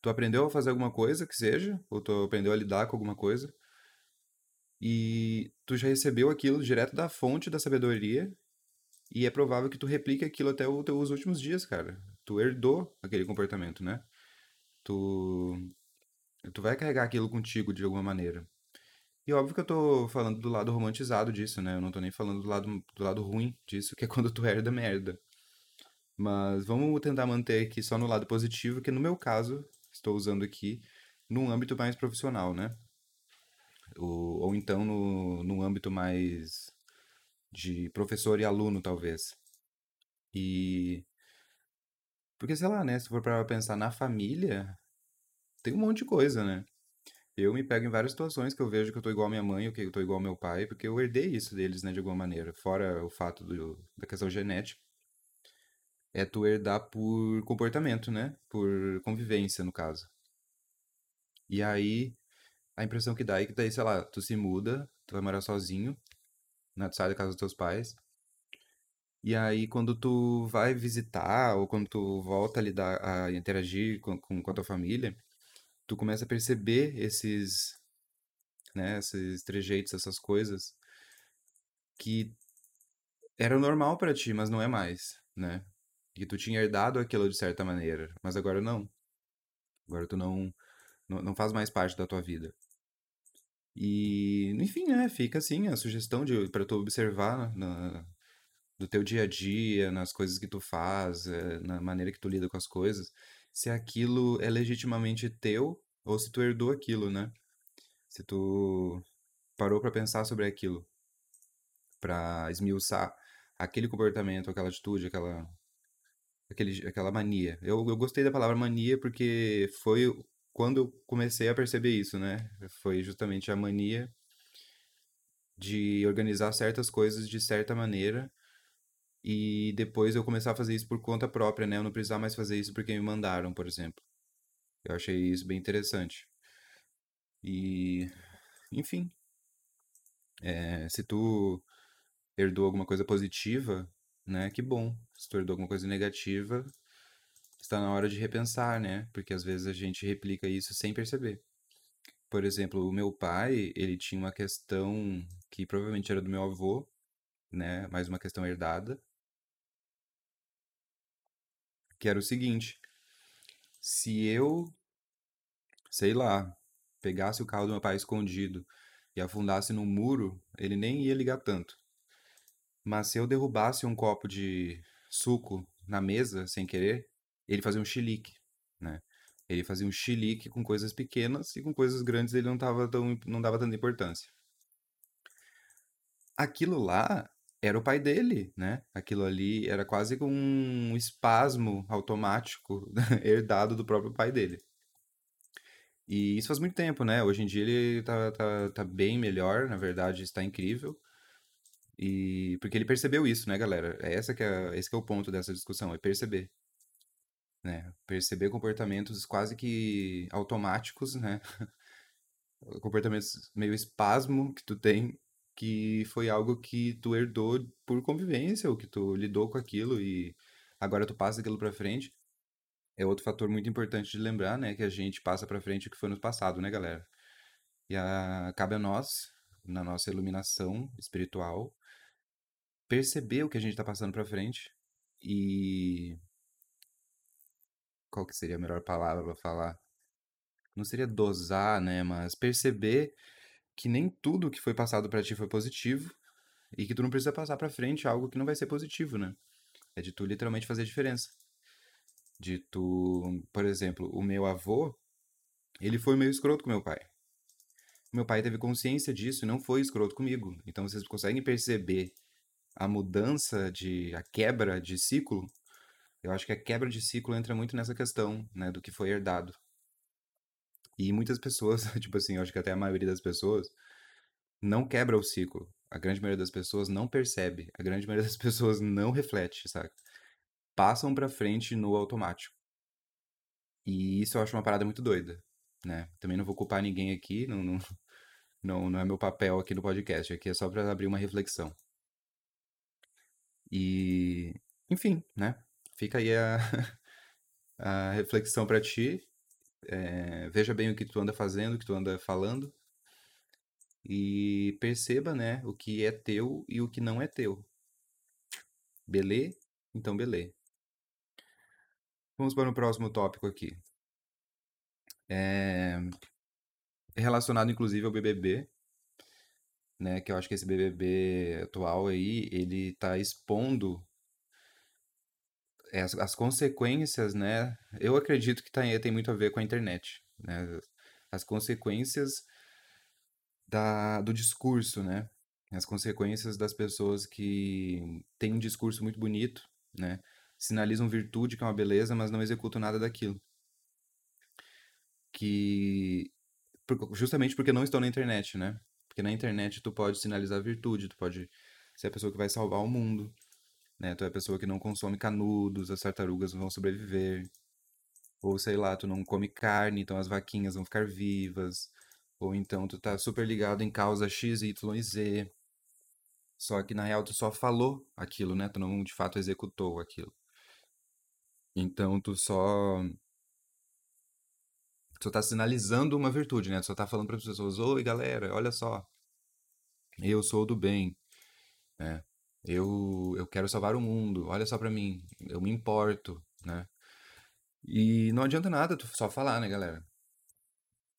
tu 0.01 0.09
aprendeu 0.09 0.45
a 0.45 0.49
fazer 0.49 0.69
alguma 0.69 0.91
coisa 0.91 1.27
que 1.27 1.35
seja, 1.35 1.77
ou 1.89 2.01
tu 2.01 2.23
aprendeu 2.23 2.53
a 2.53 2.55
lidar 2.55 2.87
com 2.87 2.95
alguma 2.95 3.15
coisa, 3.15 3.53
e 4.81 5.51
tu 5.65 5.75
já 5.75 5.89
recebeu 5.89 6.29
aquilo 6.29 6.63
direto 6.63 6.95
da 6.95 7.09
fonte 7.09 7.49
da 7.49 7.59
sabedoria 7.59 8.31
e 9.11 9.25
é 9.25 9.31
provável 9.31 9.69
que 9.69 9.77
tu 9.77 9.87
replique 9.87 10.23
aquilo 10.23 10.49
até 10.49 10.67
os 10.67 10.83
teus 10.85 11.09
últimos 11.09 11.41
dias, 11.41 11.65
cara. 11.65 12.01
Tu 12.25 12.39
herdou 12.39 12.95
aquele 13.01 13.25
comportamento, 13.25 13.83
né? 13.83 14.03
Tu 14.83 15.71
tu 16.53 16.61
vai 16.61 16.75
carregar 16.75 17.03
aquilo 17.03 17.29
contigo 17.29 17.73
de 17.73 17.83
alguma 17.83 18.03
maneira. 18.03 18.47
E 19.27 19.33
óbvio 19.33 19.53
que 19.53 19.61
eu 19.61 19.65
tô 19.65 20.07
falando 20.09 20.39
do 20.39 20.49
lado 20.49 20.71
romantizado 20.71 21.31
disso, 21.31 21.61
né? 21.61 21.75
Eu 21.75 21.81
não 21.81 21.91
tô 21.91 21.99
nem 21.99 22.11
falando 22.11 22.41
do 22.41 22.47
lado, 22.47 22.83
do 22.95 23.03
lado 23.03 23.23
ruim 23.23 23.55
disso, 23.67 23.95
que 23.97 24.05
é 24.05 24.07
quando 24.07 24.31
tu 24.31 24.45
herda 24.45 24.71
merda. 24.71 25.19
Mas 26.17 26.65
vamos 26.65 26.99
tentar 27.01 27.25
manter 27.25 27.65
aqui 27.65 27.81
só 27.83 27.97
no 27.97 28.07
lado 28.07 28.25
positivo, 28.27 28.81
que 28.81 28.91
no 28.91 28.99
meu 28.99 29.15
caso, 29.15 29.65
estou 29.91 30.15
usando 30.15 30.43
aqui 30.43 30.81
num 31.29 31.49
âmbito 31.51 31.77
mais 31.77 31.95
profissional, 31.95 32.53
né? 32.53 32.75
Ou, 33.97 34.39
ou 34.41 34.55
então 34.55 34.85
no, 34.85 35.43
no 35.43 35.63
âmbito 35.63 35.91
mais 35.91 36.71
de 37.51 37.89
professor 37.91 38.39
e 38.39 38.45
aluno, 38.45 38.81
talvez. 38.81 39.35
E. 40.33 41.03
Porque, 42.37 42.55
sei 42.55 42.67
lá, 42.67 42.83
né? 42.83 42.97
Se 42.99 43.09
for 43.09 43.21
para 43.21 43.43
pensar 43.45 43.75
na 43.75 43.91
família, 43.91 44.77
tem 45.63 45.73
um 45.73 45.77
monte 45.77 45.99
de 45.99 46.05
coisa, 46.05 46.43
né? 46.43 46.65
Eu 47.37 47.53
me 47.53 47.63
pego 47.63 47.85
em 47.85 47.89
várias 47.89 48.11
situações 48.11 48.53
que 48.53 48.61
eu 48.61 48.69
vejo 48.69 48.91
que 48.91 48.97
eu 48.97 49.01
tô 49.01 49.09
igual 49.09 49.27
a 49.27 49.29
minha 49.29 49.43
mãe 49.43 49.67
ou 49.67 49.73
que 49.73 49.81
eu 49.81 49.91
tô 49.91 50.01
igual 50.01 50.17
ao 50.17 50.23
meu 50.23 50.35
pai, 50.35 50.67
porque 50.67 50.87
eu 50.87 50.99
herdei 50.99 51.35
isso 51.35 51.55
deles, 51.55 51.83
né, 51.83 51.93
de 51.93 51.99
alguma 51.99 52.15
maneira. 52.15 52.53
Fora 52.53 53.03
o 53.05 53.09
fato 53.09 53.45
do, 53.45 53.79
da 53.97 54.07
questão 54.07 54.29
genética. 54.29 54.81
É 56.13 56.23
tu 56.23 56.45
herdar 56.45 56.87
por 56.91 57.43
comportamento, 57.45 58.11
né? 58.11 58.35
Por 58.47 59.01
convivência, 59.03 59.63
no 59.63 59.71
caso. 59.71 60.07
E 61.49 61.61
aí, 61.63 62.13
a 62.77 62.83
impressão 62.83 63.15
que 63.15 63.23
dá 63.23 63.41
é 63.41 63.45
que 63.45 63.53
daí, 63.53 63.71
sei 63.71 63.83
lá, 63.83 64.03
tu 64.03 64.21
se 64.21 64.35
muda, 64.35 64.89
tu 65.05 65.13
vai 65.13 65.21
morar 65.21 65.41
sozinho, 65.41 65.97
né? 66.79 66.89
Tu 66.89 66.95
sai 66.95 67.09
da 67.09 67.15
casa 67.15 67.29
dos 67.29 67.35
teus 67.35 67.53
pais. 67.53 67.95
E 69.23 69.35
aí, 69.35 69.67
quando 69.67 69.93
tu 69.95 70.47
vai 70.47 70.73
visitar 70.73 71.55
ou 71.55 71.67
quando 71.67 71.87
tu 71.89 72.21
volta 72.21 72.59
a 72.59 72.63
lidar, 72.63 73.03
a 73.03 73.31
interagir 73.31 73.99
com, 73.99 74.17
com, 74.17 74.41
com 74.41 74.51
a 74.51 74.53
tua 74.53 74.63
família, 74.63 75.15
tu 75.85 75.97
começa 75.97 76.23
a 76.25 76.27
perceber 76.27 76.97
esses, 76.97 77.77
né, 78.75 78.99
esses 78.99 79.43
trejeitos, 79.43 79.93
essas 79.93 80.17
coisas 80.19 80.73
que 81.97 82.33
eram 83.37 83.59
normal 83.59 83.97
pra 83.97 84.13
ti, 84.13 84.33
mas 84.33 84.49
não 84.49 84.61
é 84.61 84.67
mais, 84.67 85.21
né? 85.35 85.63
E 86.15 86.25
tu 86.25 86.37
tinha 86.37 86.61
herdado 86.61 86.99
aquilo 86.99 87.29
de 87.29 87.37
certa 87.37 87.65
maneira, 87.65 88.13
mas 88.23 88.35
agora 88.37 88.61
não. 88.61 88.89
Agora 89.87 90.07
tu 90.07 90.15
não, 90.17 90.53
não, 91.09 91.21
não 91.21 91.35
faz 91.35 91.51
mais 91.51 91.69
parte 91.69 91.97
da 91.97 92.07
tua 92.07 92.21
vida. 92.21 92.53
E, 93.79 94.51
enfim, 94.59 94.87
né, 94.87 95.07
fica 95.07 95.37
assim 95.39 95.69
a 95.69 95.77
sugestão 95.77 96.25
de 96.25 96.49
para 96.49 96.65
tu 96.65 96.75
observar 96.75 97.55
na, 97.55 98.05
do 98.77 98.87
teu 98.87 99.03
dia 99.03 99.23
a 99.23 99.27
dia, 99.27 99.91
nas 99.91 100.11
coisas 100.11 100.37
que 100.37 100.47
tu 100.47 100.59
faz, 100.59 101.25
eh, 101.27 101.59
na 101.61 101.81
maneira 101.81 102.11
que 102.11 102.19
tu 102.19 102.27
lida 102.29 102.49
com 102.49 102.57
as 102.57 102.67
coisas, 102.67 103.09
se 103.53 103.69
aquilo 103.69 104.41
é 104.41 104.49
legitimamente 104.49 105.29
teu 105.29 105.81
ou 106.05 106.19
se 106.19 106.31
tu 106.31 106.41
herdou 106.41 106.71
aquilo, 106.71 107.09
né? 107.09 107.31
Se 108.09 108.23
tu 108.23 109.01
parou 109.57 109.81
pra 109.81 109.91
pensar 109.91 110.25
sobre 110.25 110.45
aquilo, 110.45 110.85
pra 112.01 112.49
esmiuçar 112.51 113.13
aquele 113.57 113.87
comportamento, 113.87 114.49
aquela 114.49 114.69
atitude, 114.69 115.07
aquela 115.07 115.47
aquele, 116.51 116.87
aquela 116.87 117.11
mania. 117.11 117.57
Eu, 117.61 117.85
eu 117.87 117.97
gostei 117.97 118.23
da 118.23 118.31
palavra 118.31 118.55
mania 118.55 118.99
porque 118.99 119.69
foi 119.81 120.07
quando 120.53 120.77
eu 120.77 120.91
comecei 121.07 121.49
a 121.49 121.55
perceber 121.55 121.91
isso, 121.91 122.19
né? 122.19 122.49
Foi 122.81 123.03
justamente 123.03 123.51
a 123.51 123.55
mania 123.55 124.11
de 125.57 126.05
organizar 126.07 126.51
certas 126.53 126.89
coisas 126.89 127.29
de 127.29 127.39
certa 127.39 127.75
maneira 127.75 128.31
e 129.23 129.73
depois 129.75 130.15
eu 130.15 130.23
começar 130.23 130.51
a 130.51 130.55
fazer 130.55 130.75
isso 130.75 130.87
por 130.87 131.01
conta 131.01 131.27
própria, 131.27 131.67
né? 131.67 131.77
Eu 131.77 131.83
não 131.83 131.91
precisar 131.91 132.19
mais 132.19 132.35
fazer 132.35 132.57
isso 132.59 132.73
porque 132.73 132.93
me 132.93 133.01
mandaram, 133.01 133.53
por 133.53 133.67
exemplo. 133.67 134.03
Eu 134.85 134.95
achei 134.95 135.17
isso 135.31 135.47
bem 135.47 135.57
interessante. 135.59 136.27
E, 137.43 138.09
enfim, 138.71 139.11
é, 140.41 140.87
se 140.89 141.03
tu 141.03 141.61
herdou 142.37 142.65
alguma 142.65 142.85
coisa 142.85 143.05
positiva, 143.05 143.89
né? 144.25 144.49
Que 144.51 144.61
bom. 144.61 144.95
Se 145.17 145.29
tu 145.29 145.37
herdou 145.37 145.53
alguma 145.55 145.67
coisa 145.67 145.87
negativa, 145.87 146.63
está 147.69 147.79
na 147.79 147.91
hora 147.91 148.09
de 148.09 148.19
repensar, 148.19 148.81
né? 148.81 149.07
Porque 149.13 149.31
às 149.31 149.43
vezes 149.43 149.67
a 149.67 149.73
gente 149.73 150.05
replica 150.05 150.47
isso 150.47 150.73
sem 150.73 150.91
perceber. 150.91 151.39
Por 152.27 152.43
exemplo, 152.43 152.87
o 152.87 152.91
meu 152.91 153.11
pai, 153.11 153.71
ele 153.75 153.95
tinha 153.95 154.19
uma 154.19 154.31
questão 154.31 155.23
que 155.51 155.67
provavelmente 155.67 156.11
era 156.11 156.21
do 156.21 156.29
meu 156.29 156.43
avô, 156.43 156.87
né? 157.51 157.87
Mais 157.89 158.07
uma 158.09 158.17
questão 158.17 158.45
herdada, 158.45 158.99
que 161.99 162.09
era 162.09 162.17
o 162.17 162.23
seguinte: 162.23 162.79
se 163.79 164.25
eu, 164.25 164.73
sei 165.91 166.13
lá, 166.13 166.51
pegasse 167.01 167.43
o 167.43 167.45
carro 167.45 167.67
do 167.67 167.73
meu 167.73 167.81
pai 167.81 167.95
escondido 167.95 168.65
e 169.15 169.21
afundasse 169.21 169.73
num 169.73 169.85
muro, 169.85 170.41
ele 170.57 170.75
nem 170.75 171.03
ia 171.03 171.13
ligar 171.13 171.37
tanto. 171.37 171.77
Mas 172.83 173.07
se 173.07 173.19
eu 173.19 173.27
derrubasse 173.27 173.85
um 173.85 173.95
copo 173.95 174.27
de 174.27 174.81
suco 175.09 175.67
na 175.87 176.01
mesa 176.01 176.47
sem 176.47 176.65
querer, 176.65 177.08
ele 177.49 177.61
fazia 177.61 177.81
um 177.81 177.85
chilique, 177.85 178.33
né? 178.79 179.01
Ele 179.49 179.63
fazia 179.63 179.87
um 179.87 179.91
chilique 179.91 180.49
com 180.49 180.63
coisas 180.63 180.93
pequenas 180.93 181.55
e 181.55 181.63
com 181.63 181.73
coisas 181.73 182.01
grandes 182.03 182.33
ele 182.35 182.47
não 182.47 182.57
tava 182.57 182.87
tão, 182.87 183.17
não 183.25 183.41
dava 183.41 183.57
tanta 183.57 183.75
importância. 183.75 184.31
Aquilo 186.37 186.77
lá 186.79 187.29
era 187.61 187.77
o 187.77 187.83
pai 187.83 187.99
dele, 187.99 188.53
né? 188.55 188.83
Aquilo 188.93 189.25
ali 189.25 189.67
era 189.67 189.83
quase 189.83 190.17
como 190.17 190.33
um 190.33 190.95
espasmo 190.95 191.85
automático 191.89 192.91
herdado 193.23 193.75
do 193.75 193.85
próprio 193.85 194.13
pai 194.13 194.31
dele. 194.31 194.59
E 196.07 196.37
isso 196.37 196.47
faz 196.47 196.59
muito 196.59 196.75
tempo, 196.75 197.03
né? 197.03 197.23
Hoje 197.23 197.43
em 197.43 197.45
dia 197.45 197.63
ele 197.63 198.03
tá, 198.03 198.31
tá, 198.31 198.69
tá 198.71 198.83
bem 198.83 199.17
melhor, 199.17 199.69
na 199.69 199.77
verdade 199.77 200.23
está 200.23 200.43
incrível. 200.43 200.97
E 201.97 202.57
porque 202.61 202.77
ele 202.77 202.85
percebeu 202.85 203.27
isso, 203.27 203.49
né, 203.49 203.57
galera? 203.57 203.97
É 204.01 204.13
essa 204.13 204.33
que 204.33 204.43
é, 204.43 204.77
esse 204.77 204.89
que 204.89 204.95
é 204.95 204.99
o 204.99 205.03
ponto 205.03 205.31
dessa 205.31 205.53
discussão, 205.53 205.93
é 205.93 205.97
perceber. 205.97 206.49
Né? 207.63 207.93
Perceber 208.07 208.49
comportamentos 208.49 209.25
quase 209.25 209.55
que 209.55 210.27
automáticos, 210.31 211.15
né? 211.15 211.41
comportamentos 212.81 213.51
meio 213.55 213.73
espasmo 213.73 214.53
que 214.53 214.63
tu 214.63 214.77
tem, 214.77 215.19
que 215.55 216.05
foi 216.05 216.29
algo 216.29 216.59
que 216.59 216.95
tu 217.01 217.15
herdou 217.15 217.67
por 217.85 218.01
convivência, 218.01 218.69
ou 218.69 218.77
que 218.77 218.87
tu 218.87 219.15
lidou 219.15 219.49
com 219.49 219.57
aquilo 219.57 219.99
e 219.99 220.35
agora 220.79 221.05
tu 221.05 221.13
passa 221.13 221.41
aquilo 221.41 221.57
pra 221.57 221.71
frente. 221.71 222.13
É 222.97 223.05
outro 223.05 223.23
fator 223.23 223.49
muito 223.49 223.69
importante 223.69 224.11
de 224.11 224.17
lembrar, 224.17 224.57
né? 224.57 224.75
Que 224.75 224.83
a 224.83 224.89
gente 224.89 225.21
passa 225.21 225.47
pra 225.47 225.61
frente 225.61 225.87
o 225.87 225.91
que 225.91 225.97
foi 225.97 226.09
no 226.09 226.19
passado, 226.19 226.61
né, 226.61 226.69
galera? 226.69 227.05
E 227.89 227.95
a, 227.95 228.53
cabe 228.55 228.75
a 228.75 228.79
nós, 228.79 229.31
na 229.65 229.83
nossa 229.83 230.11
iluminação 230.11 230.91
espiritual, 230.99 231.73
perceber 232.87 233.43
o 233.43 233.49
que 233.49 233.57
a 233.57 233.61
gente 233.61 233.75
tá 233.75 233.83
passando 233.83 234.13
pra 234.13 234.25
frente 234.25 234.71
e. 235.21 236.17
Qual 238.11 238.25
que 238.25 238.35
seria 238.35 238.55
a 238.55 238.59
melhor 238.59 238.81
palavra 238.81 239.23
pra 239.23 239.35
falar? 239.35 239.77
Não 240.75 240.83
seria 240.83 241.07
dosar, 241.07 241.81
né? 241.81 242.03
Mas 242.03 242.35
perceber 242.35 243.13
que 243.75 243.87
nem 243.87 244.09
tudo 244.21 244.49
que 244.49 244.59
foi 244.59 244.73
passado 244.73 245.09
pra 245.09 245.23
ti 245.23 245.35
foi 245.35 245.47
positivo 245.47 246.13
e 246.77 246.85
que 246.85 246.93
tu 246.93 247.01
não 247.01 247.09
precisa 247.09 247.31
passar 247.31 247.57
pra 247.57 247.69
frente 247.69 248.07
algo 248.07 248.29
que 248.29 248.37
não 248.37 248.45
vai 248.45 248.55
ser 248.55 248.67
positivo, 248.67 249.17
né? 249.17 249.35
É 249.95 250.01
de 250.01 250.11
tu 250.11 250.25
literalmente 250.25 250.67
fazer 250.67 250.83
diferença. 250.83 251.29
De 252.39 252.59
tu, 252.59 253.41
por 253.51 253.65
exemplo, 253.65 254.09
o 254.13 254.21
meu 254.21 254.45
avô, 254.45 254.97
ele 255.81 255.99
foi 255.99 256.15
meio 256.15 256.31
escroto 256.31 256.63
com 256.63 256.69
meu 256.69 256.81
pai. 256.81 256.99
Meu 258.11 258.25
pai 258.25 258.41
teve 258.41 258.57
consciência 258.57 259.13
disso 259.13 259.45
e 259.45 259.47
não 259.47 259.59
foi 259.59 259.81
escroto 259.81 260.15
comigo. 260.15 260.55
Então 260.65 260.87
vocês 260.87 261.07
conseguem 261.07 261.43
perceber 261.43 262.11
a 262.75 262.87
mudança 262.87 263.71
de 263.71 264.13
a 264.15 264.23
quebra 264.23 264.79
de 264.81 264.97
ciclo? 264.97 265.49
Eu 266.21 266.31
acho 266.31 266.45
que 266.45 266.51
a 266.51 266.61
quebra 266.61 266.89
de 266.89 267.01
ciclo 267.01 267.35
entra 267.35 267.55
muito 267.55 267.75
nessa 267.75 267.95
questão, 267.95 268.47
né, 268.53 268.71
do 268.71 268.81
que 268.81 268.91
foi 268.91 269.09
herdado. 269.09 269.53
E 270.97 271.13
muitas 271.13 271.39
pessoas, 271.39 271.83
tipo 271.99 272.17
assim, 272.17 272.35
eu 272.35 272.41
acho 272.41 272.51
que 272.51 272.59
até 272.59 272.71
a 272.71 272.75
maioria 272.75 273.07
das 273.07 273.21
pessoas 273.21 273.69
não 274.61 274.87
quebra 274.87 275.17
o 275.17 275.23
ciclo. 275.23 275.71
A 275.89 275.97
grande 275.97 276.21
maioria 276.21 276.37
das 276.37 276.51
pessoas 276.51 276.89
não 276.89 277.07
percebe. 277.07 277.69
A 277.73 277.81
grande 277.81 278.05
maioria 278.05 278.27
das 278.27 278.37
pessoas 278.37 278.81
não 278.81 279.11
reflete, 279.11 279.67
sabe? 279.69 279.89
Passam 280.75 281.15
pra 281.15 281.29
frente 281.29 281.75
no 281.75 281.95
automático. 281.95 282.55
E 283.85 284.21
isso 284.21 284.37
eu 284.37 284.41
acho 284.43 284.55
uma 284.55 284.63
parada 284.63 284.85
muito 284.85 285.01
doida, 285.01 285.41
né? 285.85 286.09
Também 286.19 286.37
não 286.37 286.45
vou 286.45 286.55
culpar 286.55 286.81
ninguém 286.81 287.11
aqui, 287.13 287.47
não, 287.47 287.63
não, 287.63 287.77
não, 288.63 288.89
não 288.89 288.99
é 288.99 289.05
meu 289.05 289.17
papel 289.17 289.59
aqui 289.59 289.73
no 289.73 289.81
podcast. 289.81 290.33
Aqui 290.33 290.49
é 290.49 290.53
só 290.53 290.69
pra 290.69 290.91
abrir 290.91 291.07
uma 291.07 291.17
reflexão. 291.17 291.73
E, 293.71 294.53
enfim, 294.89 295.23
né? 295.35 295.55
Fica 295.99 296.17
aí 296.17 296.33
a, 296.33 296.57
a 297.77 298.11
reflexão 298.13 298.65
pra 298.65 298.79
ti. 298.79 299.21
É, 299.83 300.49
veja 300.49 300.73
bem 300.73 300.89
o 300.89 300.95
que 300.95 301.03
tu 301.03 301.19
anda 301.19 301.33
fazendo, 301.33 301.75
o 301.75 301.77
que 301.77 301.85
tu 301.85 301.93
anda 301.93 302.17
falando. 302.17 302.73
E 304.05 304.77
perceba, 304.79 305.35
né, 305.35 305.61
o 305.65 305.73
que 305.73 306.05
é 306.05 306.11
teu 306.11 306.65
e 306.69 306.79
o 306.79 306.89
que 306.89 307.01
não 307.01 307.21
é 307.21 307.27
teu. 307.27 307.61
Belê? 309.05 309.53
Então, 309.93 310.15
belê. 310.15 310.53
Vamos 312.37 312.53
para 312.53 312.69
o 312.69 312.73
próximo 312.73 313.09
tópico 313.09 313.45
aqui. 313.45 313.77
É 315.27 315.99
relacionado, 317.17 317.71
inclusive, 317.71 318.05
ao 318.05 318.11
BBB, 318.11 318.69
né? 319.99 320.21
Que 320.21 320.31
eu 320.31 320.37
acho 320.37 320.47
que 320.47 320.53
esse 320.53 320.65
BBB 320.65 321.61
atual 321.63 322.07
aí, 322.07 322.47
ele 322.53 322.93
tá 322.95 323.17
expondo 323.17 324.01
as, 325.93 326.15
as 326.15 326.35
consequências, 326.35 327.33
né? 327.33 327.75
Eu 327.99 328.15
acredito 328.15 328.63
que 328.63 328.71
tá, 328.71 328.81
tem 329.01 329.11
muito 329.11 329.31
a 329.31 329.35
ver 329.35 329.51
com 329.51 329.59
a 329.59 329.63
internet, 329.63 330.21
né? 330.39 330.79
As 331.31 331.43
consequências 331.43 332.43
da, 333.67 334.21
do 334.21 334.33
discurso, 334.33 335.03
né? 335.03 335.29
As 335.71 335.85
consequências 335.85 336.57
das 336.57 336.73
pessoas 336.73 337.25
que 337.25 338.23
têm 338.39 338.53
um 338.53 338.59
discurso 338.59 339.03
muito 339.03 339.19
bonito, 339.19 339.61
né? 339.97 340.19
Sinalizam 340.57 341.07
virtude, 341.07 341.55
que 341.57 341.63
é 341.63 341.67
uma 341.67 341.73
beleza, 341.73 342.15
mas 342.15 342.31
não 342.31 342.41
executam 342.41 342.81
nada 342.81 342.99
daquilo. 342.99 343.39
Que 345.31 346.31
justamente 347.13 347.55
porque 347.55 347.71
não 347.71 347.83
estão 347.83 347.99
na 347.99 348.07
internet, 348.07 348.57
né? 348.57 348.79
Porque 349.07 349.21
na 349.21 349.31
internet 349.31 349.81
tu 349.81 349.91
pode 349.91 350.19
sinalizar 350.19 350.61
virtude, 350.61 351.07
tu 351.07 351.15
pode 351.17 351.49
ser 351.95 352.07
a 352.07 352.11
pessoa 352.11 352.31
que 352.31 352.37
vai 352.37 352.49
salvar 352.49 352.79
o 352.79 352.87
mundo, 352.87 353.31
né? 353.99 354.15
Tu 354.15 354.23
é 354.23 354.27
a 354.27 354.31
pessoa 354.31 354.57
que 354.59 354.65
não 354.65 354.79
consome 354.79 355.17
canudos, 355.17 355.91
as 355.91 356.01
tartarugas 356.01 356.53
vão 356.53 356.69
sobreviver. 356.69 357.49
Ou 358.41 358.57
sei 358.59 358.77
lá, 358.77 358.95
tu 358.97 359.07
não 359.07 359.23
come 359.23 359.47
carne, 359.49 360.01
então 360.01 360.17
as 360.17 360.27
vaquinhas 360.27 360.75
vão 360.75 360.85
ficar 360.85 361.05
vivas. 361.07 361.91
Ou 362.39 362.55
então 362.55 362.87
tu 362.87 362.99
tá 362.99 363.17
super 363.17 363.45
ligado 363.47 363.83
em 363.83 363.91
causa 363.91 364.29
X, 364.29 364.61
Y 364.63 364.95
e 364.95 365.03
Z. 365.03 365.51
Só 366.59 366.83
que 366.83 366.93
na 366.93 367.03
real 367.05 367.23
tu 367.23 367.33
só 367.33 367.51
falou 367.51 368.05
aquilo, 368.15 368.53
né? 368.55 368.69
Tu 368.69 368.79
não 368.79 369.03
de 369.03 369.13
fato 369.13 369.39
executou 369.39 369.99
aquilo. 369.99 370.31
Então 371.75 372.19
tu 372.21 372.35
só 372.35 373.01
tu 375.19 375.25
só 375.25 375.31
tá 375.31 375.41
sinalizando 375.41 376.17
uma 376.17 376.31
virtude, 376.31 376.69
né? 376.69 376.79
Tu 376.81 376.87
só 376.87 376.95
tá 376.95 377.05
falando 377.07 377.27
para 377.27 377.35
as 377.37 377.43
pessoas: 377.43 377.79
"Oi, 377.79 378.03
galera, 378.03 378.53
olha 378.53 378.71
só. 378.71 379.05
Eu 380.21 380.43
sou 380.43 380.65
do 380.65 380.75
bem, 380.75 381.15
né? 381.99 382.23
Eu 382.63 383.35
eu 383.37 383.47
quero 383.47 383.69
salvar 383.69 383.95
o 383.95 384.01
mundo. 384.01 384.47
Olha 384.47 384.65
só 384.65 384.77
pra 384.77 384.89
mim. 384.89 385.23
Eu 385.41 385.61
me 385.61 385.71
importo, 385.71 386.41
né?" 386.65 386.87
E 387.83 388.31
não 388.33 388.43
adianta 388.43 388.69
nada 388.69 388.97
tu 388.97 389.07
só 389.07 389.29
falar, 389.29 389.59
né, 389.59 389.67
galera? 389.67 390.05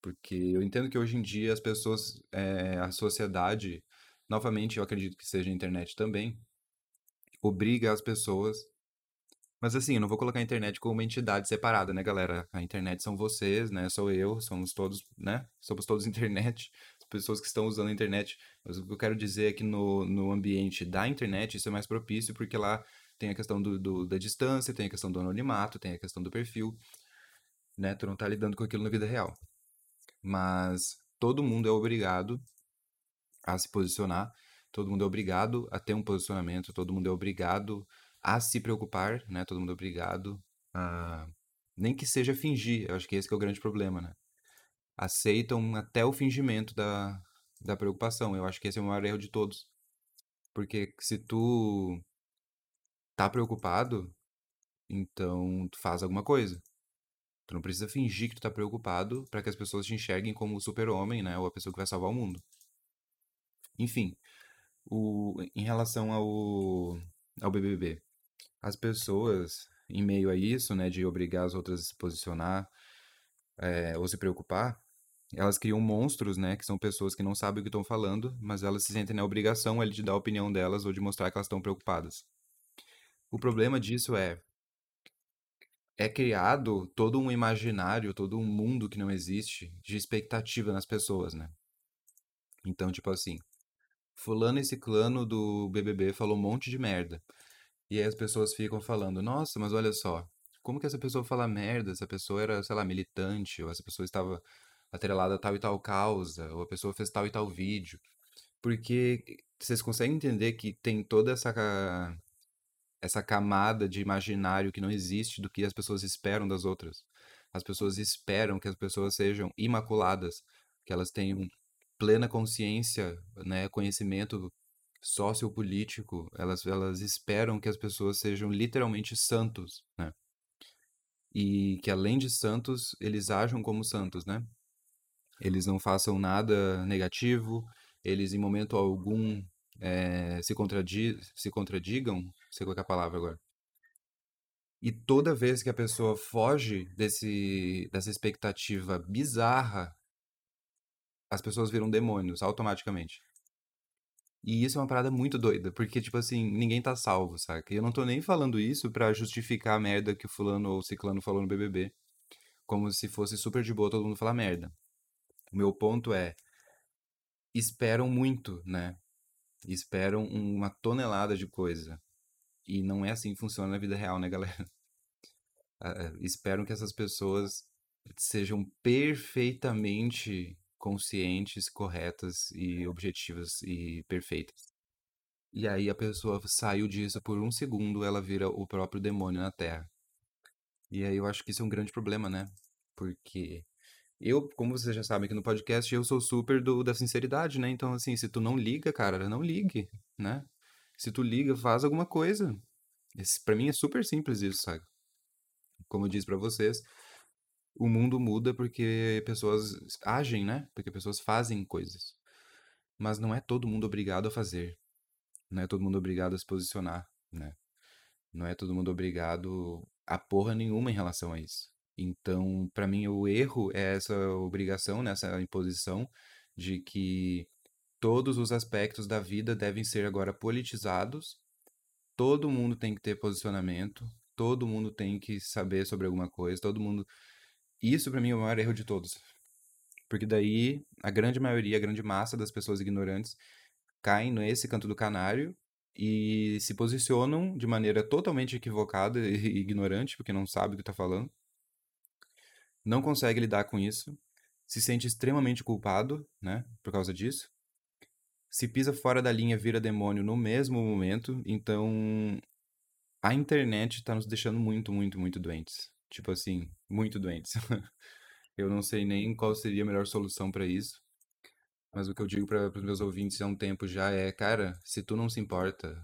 Porque 0.03 0.35
eu 0.35 0.63
entendo 0.63 0.89
que 0.91 0.99
hoje 0.99 1.17
em 1.17 1.23
dia 1.23 1.53
as 1.53 1.61
pessoas, 1.61 2.23
é, 2.33 2.79
a 2.79 2.91
sociedade, 2.91 3.85
novamente 4.29 4.79
eu 4.79 4.85
acredito 4.85 5.17
que 5.17 5.27
seja 5.27 5.51
a 5.51 5.53
internet 5.53 5.95
também, 5.95 6.39
obriga 7.43 7.93
as 7.93 8.01
pessoas. 8.01 8.59
Mas 9.61 9.77
assim, 9.77 9.95
eu 9.95 10.01
não 10.01 10.09
vou 10.09 10.19
colocar 10.19 10.39
a 10.39 10.43
internet 10.43 10.81
como 10.81 10.95
uma 10.95 11.05
entidade 11.05 11.49
separada, 11.49 11.93
né, 11.93 12.03
galera? 12.03 12.49
A 12.53 12.63
internet 12.63 13.03
são 13.03 13.17
vocês, 13.17 13.71
né? 13.71 13.89
Sou 13.91 14.11
eu, 14.11 14.41
somos 14.41 14.73
todos, 14.73 15.05
né? 15.19 15.47
Somos 15.61 15.85
todos 15.87 16.07
internet, 16.09 16.71
pessoas 17.11 17.41
que 17.41 17.47
estão 17.47 17.67
usando 17.67 17.89
a 17.89 17.93
internet. 17.93 18.39
Mas 18.65 18.79
o 18.79 18.87
que 18.87 18.93
eu 18.93 18.97
quero 18.97 19.17
dizer 19.17 19.51
é 19.51 19.53
que 19.53 19.65
no, 19.65 20.05
no 20.07 20.33
ambiente 20.33 20.85
da 20.85 21.07
internet 21.07 21.57
isso 21.57 21.69
é 21.69 21.73
mais 21.73 21.87
propício, 21.87 22.33
porque 22.35 22.57
lá 22.57 22.83
tem 23.19 23.31
a 23.31 23.35
questão 23.35 23.61
do, 23.61 23.79
do, 23.79 24.07
da 24.07 24.17
distância, 24.17 24.73
tem 24.73 24.87
a 24.87 24.91
questão 24.91 25.13
do 25.13 25.21
anonimato, 25.21 25.79
tem 25.79 25.93
a 25.93 25.99
questão 25.99 26.23
do 26.23 26.31
perfil, 26.31 26.77
né? 27.77 27.95
Tu 27.95 28.07
não 28.07 28.17
tá 28.17 28.27
lidando 28.29 28.57
com 28.57 28.65
aquilo 28.65 28.83
na 28.83 28.91
vida 28.91 29.07
real. 29.07 29.37
Mas 30.23 30.97
todo 31.19 31.43
mundo 31.43 31.69
é 31.69 31.73
obrigado 31.73 32.41
a 33.45 33.59
se 33.59 33.71
posicionar, 33.71 34.31
todo 34.73 34.91
mundo 34.91 35.05
é 35.05 35.07
obrigado 35.07 35.69
a 35.71 35.79
ter 35.79 35.95
um 35.95 36.03
posicionamento, 36.03 36.73
todo 36.73 36.93
mundo 36.93 37.09
é 37.09 37.13
obrigado 37.13 37.87
a 38.23 38.41
se 38.41 38.61
preocupar, 38.61 39.23
né? 39.29 39.45
Todo 39.45 39.61
mundo 39.61 39.71
é 39.71 39.75
obrigado 39.75 40.41
a 40.75 41.27
nem 41.77 41.97
que 41.97 42.07
seja 42.07 42.35
fingir, 42.35 42.89
eu 42.89 42.95
acho 42.97 43.09
que 43.09 43.17
esse 43.17 43.27
que 43.27 43.33
é 43.33 43.37
o 43.37 43.41
grande 43.41 43.61
problema, 43.61 44.01
né? 44.03 44.13
Aceitam 45.01 45.75
até 45.77 46.05
o 46.05 46.13
fingimento 46.13 46.75
da, 46.75 47.19
da 47.59 47.75
preocupação. 47.75 48.37
Eu 48.37 48.45
acho 48.45 48.61
que 48.61 48.69
esse 48.69 48.79
é 48.79 48.83
o 48.83 48.85
maior 48.85 49.03
erro 49.03 49.17
de 49.17 49.31
todos. 49.31 49.67
Porque 50.53 50.93
se 51.01 51.19
tu 51.19 51.99
tá 53.17 53.31
preocupado, 53.31 54.15
então 54.91 55.67
tu 55.69 55.79
faz 55.81 56.03
alguma 56.03 56.23
coisa. 56.23 56.61
Tu 57.47 57.55
não 57.55 57.63
precisa 57.63 57.89
fingir 57.89 58.29
que 58.29 58.35
tu 58.35 58.43
tá 58.43 58.51
preocupado 58.51 59.25
para 59.31 59.43
que 59.43 59.49
as 59.49 59.57
pessoas 59.57 59.87
te 59.87 59.95
enxerguem 59.95 60.35
como 60.35 60.55
o 60.55 60.61
super-homem, 60.61 61.23
né? 61.23 61.39
Ou 61.39 61.47
a 61.47 61.51
pessoa 61.51 61.73
que 61.73 61.79
vai 61.79 61.87
salvar 61.87 62.11
o 62.11 62.15
mundo. 62.15 62.39
Enfim, 63.79 64.15
o, 64.85 65.35
em 65.55 65.65
relação 65.65 66.13
ao, 66.13 67.01
ao 67.41 67.51
BBB, 67.51 68.03
as 68.61 68.77
pessoas, 68.77 69.67
em 69.89 70.03
meio 70.03 70.29
a 70.29 70.37
isso, 70.37 70.75
né, 70.75 70.91
de 70.91 71.07
obrigar 71.07 71.47
as 71.47 71.55
outras 71.55 71.81
a 71.81 71.83
se 71.85 71.97
posicionar 71.97 72.69
é, 73.59 73.97
ou 73.97 74.07
se 74.07 74.19
preocupar, 74.19 74.79
elas 75.35 75.59
criam 75.59 75.81
monstros, 75.81 76.37
né, 76.37 76.57
que 76.57 76.65
são 76.67 76.79
pessoas 76.79 77.15
que 77.15 77.23
não 77.23 77.35
sabem 77.35 77.61
o 77.61 77.65
que 77.65 77.69
estão 77.69 77.85
falando, 77.85 78.37
mas 78.41 78.63
elas 78.63 78.85
se 78.85 78.93
sentem 78.93 79.15
na 79.15 79.25
obrigação 79.25 79.81
ali 79.81 79.93
de 79.93 80.03
dar 80.03 80.13
a 80.13 80.17
opinião 80.17 80.53
delas 80.53 80.85
ou 80.87 80.93
de 80.93 81.01
mostrar 81.01 81.31
que 81.31 81.39
elas 81.39 81.47
estão 81.47 81.61
preocupadas. 81.61 82.25
O 83.31 83.39
problema 83.39 83.81
disso 83.81 84.15
é 84.15 84.41
é 85.97 86.09
criado 86.09 86.87
todo 86.97 87.21
um 87.21 87.31
imaginário, 87.31 88.15
todo 88.15 88.39
um 88.39 88.45
mundo 88.45 88.89
que 88.89 88.99
não 88.99 89.11
existe 89.11 89.73
de 89.85 89.97
expectativa 89.97 90.73
nas 90.73 90.87
pessoas, 90.87 91.35
né? 91.35 91.51
Então, 92.65 92.91
tipo 92.91 93.11
assim, 93.11 93.39
fulano 94.15 94.59
e 94.61 94.65
ciclano 94.65 95.27
do 95.27 95.69
BBB 95.71 96.13
falou 96.13 96.37
um 96.37 96.41
monte 96.41 96.71
de 96.71 96.79
merda. 96.79 97.23
E 97.91 97.99
aí 97.99 98.05
as 98.05 98.15
pessoas 98.15 98.55
ficam 98.55 98.81
falando, 98.81 99.23
nossa, 99.23 99.59
mas 99.61 99.73
olha 99.73 99.93
só, 99.93 100.29
como 100.63 100.81
que 100.81 100.87
essa 100.87 100.99
pessoa 100.99 101.25
fala 101.25 101.49
merda? 101.49 101.93
Essa 101.93 102.07
pessoa 102.07 102.43
era, 102.43 102.63
sei 102.63 102.77
lá, 102.77 102.85
militante, 102.85 103.63
ou 103.63 103.71
essa 103.71 103.83
pessoa 103.83 104.05
estava 104.05 104.43
atrelada 104.93 105.35
a 105.37 105.39
tal 105.39 105.57
e 105.57 105.59
tal 105.59 105.79
causa, 105.81 106.53
ou 106.55 106.63
a 106.63 106.67
pessoa 106.67 106.95
fez 106.95 107.11
tal 107.11 107.27
e 107.27 107.31
tal 107.31 107.49
vídeo. 107.49 107.99
Porque 108.63 109.25
vocês 109.59 109.83
conseguem 109.83 110.17
entender 110.17 110.53
que 110.55 110.75
tem 110.83 111.03
toda 111.05 111.33
essa 111.33 111.53
essa 113.03 113.23
camada 113.23 113.89
de 113.89 114.01
imaginário 114.01 114.73
que 114.73 114.81
não 114.81 114.91
existe 114.91 115.41
do 115.41 115.49
que 115.49 115.65
as 115.65 115.73
pessoas 115.73 116.03
esperam 116.03 116.47
das 116.47 116.65
outras. 116.65 117.03
As 117.53 117.63
pessoas 117.63 117.99
esperam 117.99 118.61
que 118.61 118.69
as 118.69 118.75
pessoas 118.75 119.15
sejam 119.15 119.51
imaculadas, 119.57 120.43
que 120.85 120.93
elas 120.93 121.11
tenham 121.11 121.49
plena 121.99 122.29
consciência, 122.29 123.19
né, 123.45 123.69
conhecimento 123.69 124.53
sociopolítico, 125.03 126.29
elas, 126.39 126.65
elas 126.67 127.01
esperam 127.01 127.59
que 127.59 127.69
as 127.69 127.77
pessoas 127.77 128.19
sejam 128.19 128.51
literalmente 128.51 129.17
santos, 129.17 129.83
né? 129.99 130.13
E 131.35 131.79
que 131.83 131.91
além 131.91 132.19
de 132.19 132.29
santos, 132.29 132.95
eles 133.01 133.31
ajam 133.31 133.63
como 133.63 133.85
santos, 133.85 134.27
né? 134.27 134.45
Eles 135.41 135.67
não 135.67 135.79
façam 135.79 136.19
nada 136.19 136.85
negativo, 136.87 137.65
eles 138.05 138.33
em 138.33 138.39
momento 138.39 138.77
algum 138.77 139.43
é, 139.81 140.41
se, 140.43 140.55
contradi 140.55 141.19
se 141.35 141.51
contradigam, 141.51 142.23
sei 142.51 142.67
qual 142.67 142.77
é 142.77 142.81
a 142.81 142.85
palavra 142.85 143.19
agora. 143.19 143.39
E 144.83 144.91
toda 144.93 145.35
vez 145.35 145.63
que 145.63 145.69
a 145.69 145.75
pessoa 145.75 146.17
foge 146.17 146.87
desse, 146.97 147.89
dessa 147.93 148.11
expectativa 148.11 148.99
bizarra, 148.99 149.95
as 151.31 151.41
pessoas 151.43 151.71
viram 151.71 151.89
demônios 151.91 152.43
automaticamente. 152.43 153.21
E 154.43 154.65
isso 154.65 154.79
é 154.79 154.81
uma 154.81 154.89
parada 154.89 155.11
muito 155.11 155.39
doida, 155.39 155.71
porque, 155.71 156.01
tipo 156.01 156.17
assim, 156.17 156.51
ninguém 156.51 156.81
tá 156.81 156.97
salvo, 156.97 157.39
saca? 157.39 157.75
E 157.75 157.77
eu 157.77 157.83
não 157.83 157.93
tô 157.93 158.05
nem 158.07 158.23
falando 158.23 158.59
isso 158.59 158.91
para 158.91 159.13
justificar 159.13 159.77
a 159.77 159.81
merda 159.81 160.15
que 160.15 160.27
o 160.27 160.29
fulano 160.31 160.71
ou 160.71 160.79
o 160.79 160.83
ciclano 160.83 161.21
falou 161.21 161.43
no 161.43 161.49
BBB. 161.49 161.93
Como 162.67 162.91
se 162.93 163.09
fosse 163.09 163.37
super 163.37 163.63
de 163.63 163.75
boa 163.75 163.91
todo 163.91 164.05
mundo 164.05 164.17
falar 164.17 164.35
merda. 164.35 164.73
O 165.53 165.57
meu 165.57 165.73
ponto 165.73 166.13
é, 166.13 166.35
esperam 167.55 168.09
muito, 168.09 168.63
né? 168.65 168.97
Esperam 169.67 170.25
uma 170.25 170.71
tonelada 170.71 171.37
de 171.37 171.47
coisa. 171.47 172.01
E 172.67 172.83
não 172.83 173.05
é 173.05 173.11
assim 173.11 173.35
que 173.35 173.41
funciona 173.41 173.71
na 173.73 173.79
vida 173.79 173.97
real, 173.97 174.19
né, 174.19 174.29
galera? 174.29 174.65
Uh, 175.83 176.13
esperam 176.21 176.63
que 176.63 176.75
essas 176.75 176.93
pessoas 176.93 177.67
sejam 178.19 178.71
perfeitamente 178.83 180.55
conscientes, 180.77 181.71
corretas 181.71 182.51
e 182.53 182.87
objetivas 182.87 183.63
e 183.63 184.05
perfeitas. 184.07 184.67
E 185.53 185.67
aí 185.67 185.91
a 185.91 185.95
pessoa 185.95 186.41
saiu 186.47 186.87
disso 186.87 187.21
por 187.23 187.39
um 187.39 187.51
segundo, 187.51 188.05
ela 188.05 188.21
vira 188.21 188.49
o 188.49 188.67
próprio 188.67 189.01
demônio 189.01 189.41
na 189.41 189.51
Terra. 189.51 189.91
E 190.91 191.05
aí 191.05 191.17
eu 191.17 191.27
acho 191.27 191.45
que 191.45 191.51
isso 191.51 191.63
é 191.63 191.65
um 191.65 191.69
grande 191.69 191.93
problema, 191.93 192.29
né? 192.29 192.47
Porque 192.97 193.65
eu, 194.21 194.49
como 194.51 194.77
vocês 194.77 194.95
já 194.95 195.03
sabem 195.03 195.27
aqui 195.27 195.35
no 195.35 195.43
podcast, 195.43 195.95
eu 195.95 196.05
sou 196.05 196.21
super 196.21 196.63
do, 196.63 196.85
da 196.85 196.95
sinceridade, 196.95 197.59
né? 197.59 197.71
Então, 197.71 197.95
assim, 197.95 198.17
se 198.17 198.29
tu 198.29 198.41
não 198.41 198.57
liga, 198.57 198.93
cara, 198.93 199.29
não 199.29 199.43
ligue, 199.43 199.89
né? 200.19 200.45
Se 200.99 201.11
tu 201.11 201.23
liga, 201.23 201.57
faz 201.57 201.85
alguma 201.85 202.05
coisa. 202.05 202.55
Esse, 203.17 203.43
pra 203.43 203.57
mim 203.57 203.69
é 203.69 203.73
super 203.73 204.05
simples 204.05 204.43
isso, 204.43 204.63
sabe? 204.63 204.85
Como 205.89 206.05
eu 206.05 206.09
disse 206.11 206.27
pra 206.27 206.37
vocês, 206.37 206.83
o 207.75 207.89
mundo 207.89 208.21
muda 208.21 208.53
porque 208.55 209.23
pessoas 209.25 209.75
agem, 210.05 210.45
né? 210.45 210.69
Porque 210.75 210.91
pessoas 210.91 211.19
fazem 211.19 211.65
coisas. 211.65 212.15
Mas 212.99 213.19
não 213.19 213.35
é 213.35 213.41
todo 213.41 213.67
mundo 213.67 213.87
obrigado 213.87 214.29
a 214.29 214.31
fazer. 214.31 214.79
Não 215.51 215.63
é 215.63 215.67
todo 215.67 215.83
mundo 215.83 215.97
obrigado 215.99 216.35
a 216.35 216.39
se 216.39 216.45
posicionar, 216.45 217.09
né? 217.33 217.55
Não 218.33 218.47
é 218.47 218.55
todo 218.55 218.75
mundo 218.75 218.91
obrigado 218.91 219.83
a 220.07 220.19
porra 220.19 220.55
nenhuma 220.55 220.91
em 220.91 220.95
relação 220.95 221.33
a 221.33 221.41
isso. 221.41 221.71
Então, 222.03 222.71
para 222.73 222.87
mim, 222.87 223.07
o 223.09 223.29
erro 223.29 223.71
é 223.75 223.97
essa 223.97 224.17
obrigação, 224.31 225.03
nessa 225.03 225.37
né? 225.37 225.43
imposição 225.43 226.09
de 226.57 226.81
que 226.81 227.47
todos 228.01 228.39
os 228.39 228.53
aspectos 228.53 229.07
da 229.07 229.21
vida 229.21 229.55
devem 229.55 229.85
ser 229.85 230.07
agora 230.07 230.33
politizados, 230.33 231.39
todo 232.17 232.51
mundo 232.51 232.75
tem 232.77 232.95
que 232.95 233.03
ter 233.03 233.17
posicionamento, 233.17 234.05
todo 234.35 234.67
mundo 234.67 234.91
tem 234.91 235.19
que 235.19 235.39
saber 235.41 235.87
sobre 235.87 236.07
alguma 236.07 236.29
coisa, 236.31 236.61
todo 236.61 236.81
mundo 236.81 237.07
isso 237.83 238.11
para 238.11 238.21
mim 238.21 238.31
é 238.31 238.35
o 238.35 238.41
maior 238.41 238.59
erro 238.59 238.75
de 238.75 238.85
todos. 238.85 239.19
Porque 240.09 240.27
daí 240.27 240.83
a 241.03 241.11
grande 241.11 241.39
maioria, 241.41 241.77
a 241.77 241.81
grande 241.81 242.03
massa 242.03 242.37
das 242.37 242.51
pessoas 242.51 242.81
ignorantes 242.81 243.37
caem 244.03 244.33
nesse 244.33 244.69
canto 244.69 244.89
do 244.89 244.95
canário 244.95 245.55
e 245.95 246.59
se 246.61 246.75
posicionam 246.75 247.57
de 247.57 247.67
maneira 247.67 248.03
totalmente 248.03 248.57
equivocada 248.57 249.19
e 249.21 249.59
ignorante, 249.59 250.17
porque 250.17 250.33
não 250.33 250.47
sabe 250.47 250.75
o 250.75 250.77
que 250.77 250.83
está 250.83 250.95
falando. 250.95 251.31
Não 252.85 253.03
consegue 253.03 253.41
lidar 253.41 253.65
com 253.65 253.79
isso, 253.79 254.17
se 254.67 254.81
sente 254.81 255.07
extremamente 255.07 255.65
culpado, 255.65 256.27
né, 256.41 256.65
por 256.83 256.93
causa 256.93 257.13
disso. 257.13 257.51
Se 258.51 258.67
pisa 258.67 258.93
fora 258.93 259.23
da 259.23 259.31
linha, 259.31 259.57
vira 259.57 259.81
demônio 259.81 260.25
no 260.25 260.37
mesmo 260.37 260.83
momento. 260.83 261.41
Então, 261.47 262.41
a 263.23 263.35
internet 263.35 263.99
está 263.99 264.15
nos 264.15 264.27
deixando 264.27 264.59
muito, 264.59 264.93
muito, 264.93 265.19
muito 265.19 265.39
doentes. 265.39 265.91
Tipo 266.11 266.33
assim, 266.33 266.71
muito 266.89 267.19
doentes. 267.19 267.53
Eu 268.57 268.69
não 268.69 268.83
sei 268.83 269.05
nem 269.05 269.35
qual 269.35 269.55
seria 269.55 269.83
a 269.83 269.87
melhor 269.87 270.07
solução 270.07 270.51
para 270.51 270.67
isso. 270.67 271.01
Mas 271.93 272.09
o 272.09 272.15
que 272.15 272.23
eu 272.23 272.27
digo 272.27 272.47
para 272.47 272.69
os 272.69 272.83
meus 272.83 273.01
ouvintes 273.01 273.41
há 273.41 273.47
um 273.47 273.57
tempo 273.57 273.87
já 273.87 274.11
é, 274.11 274.31
cara, 274.31 274.79
se 274.85 275.03
tu 275.03 275.17
não 275.17 275.29
se 275.29 275.41
importa, 275.41 276.01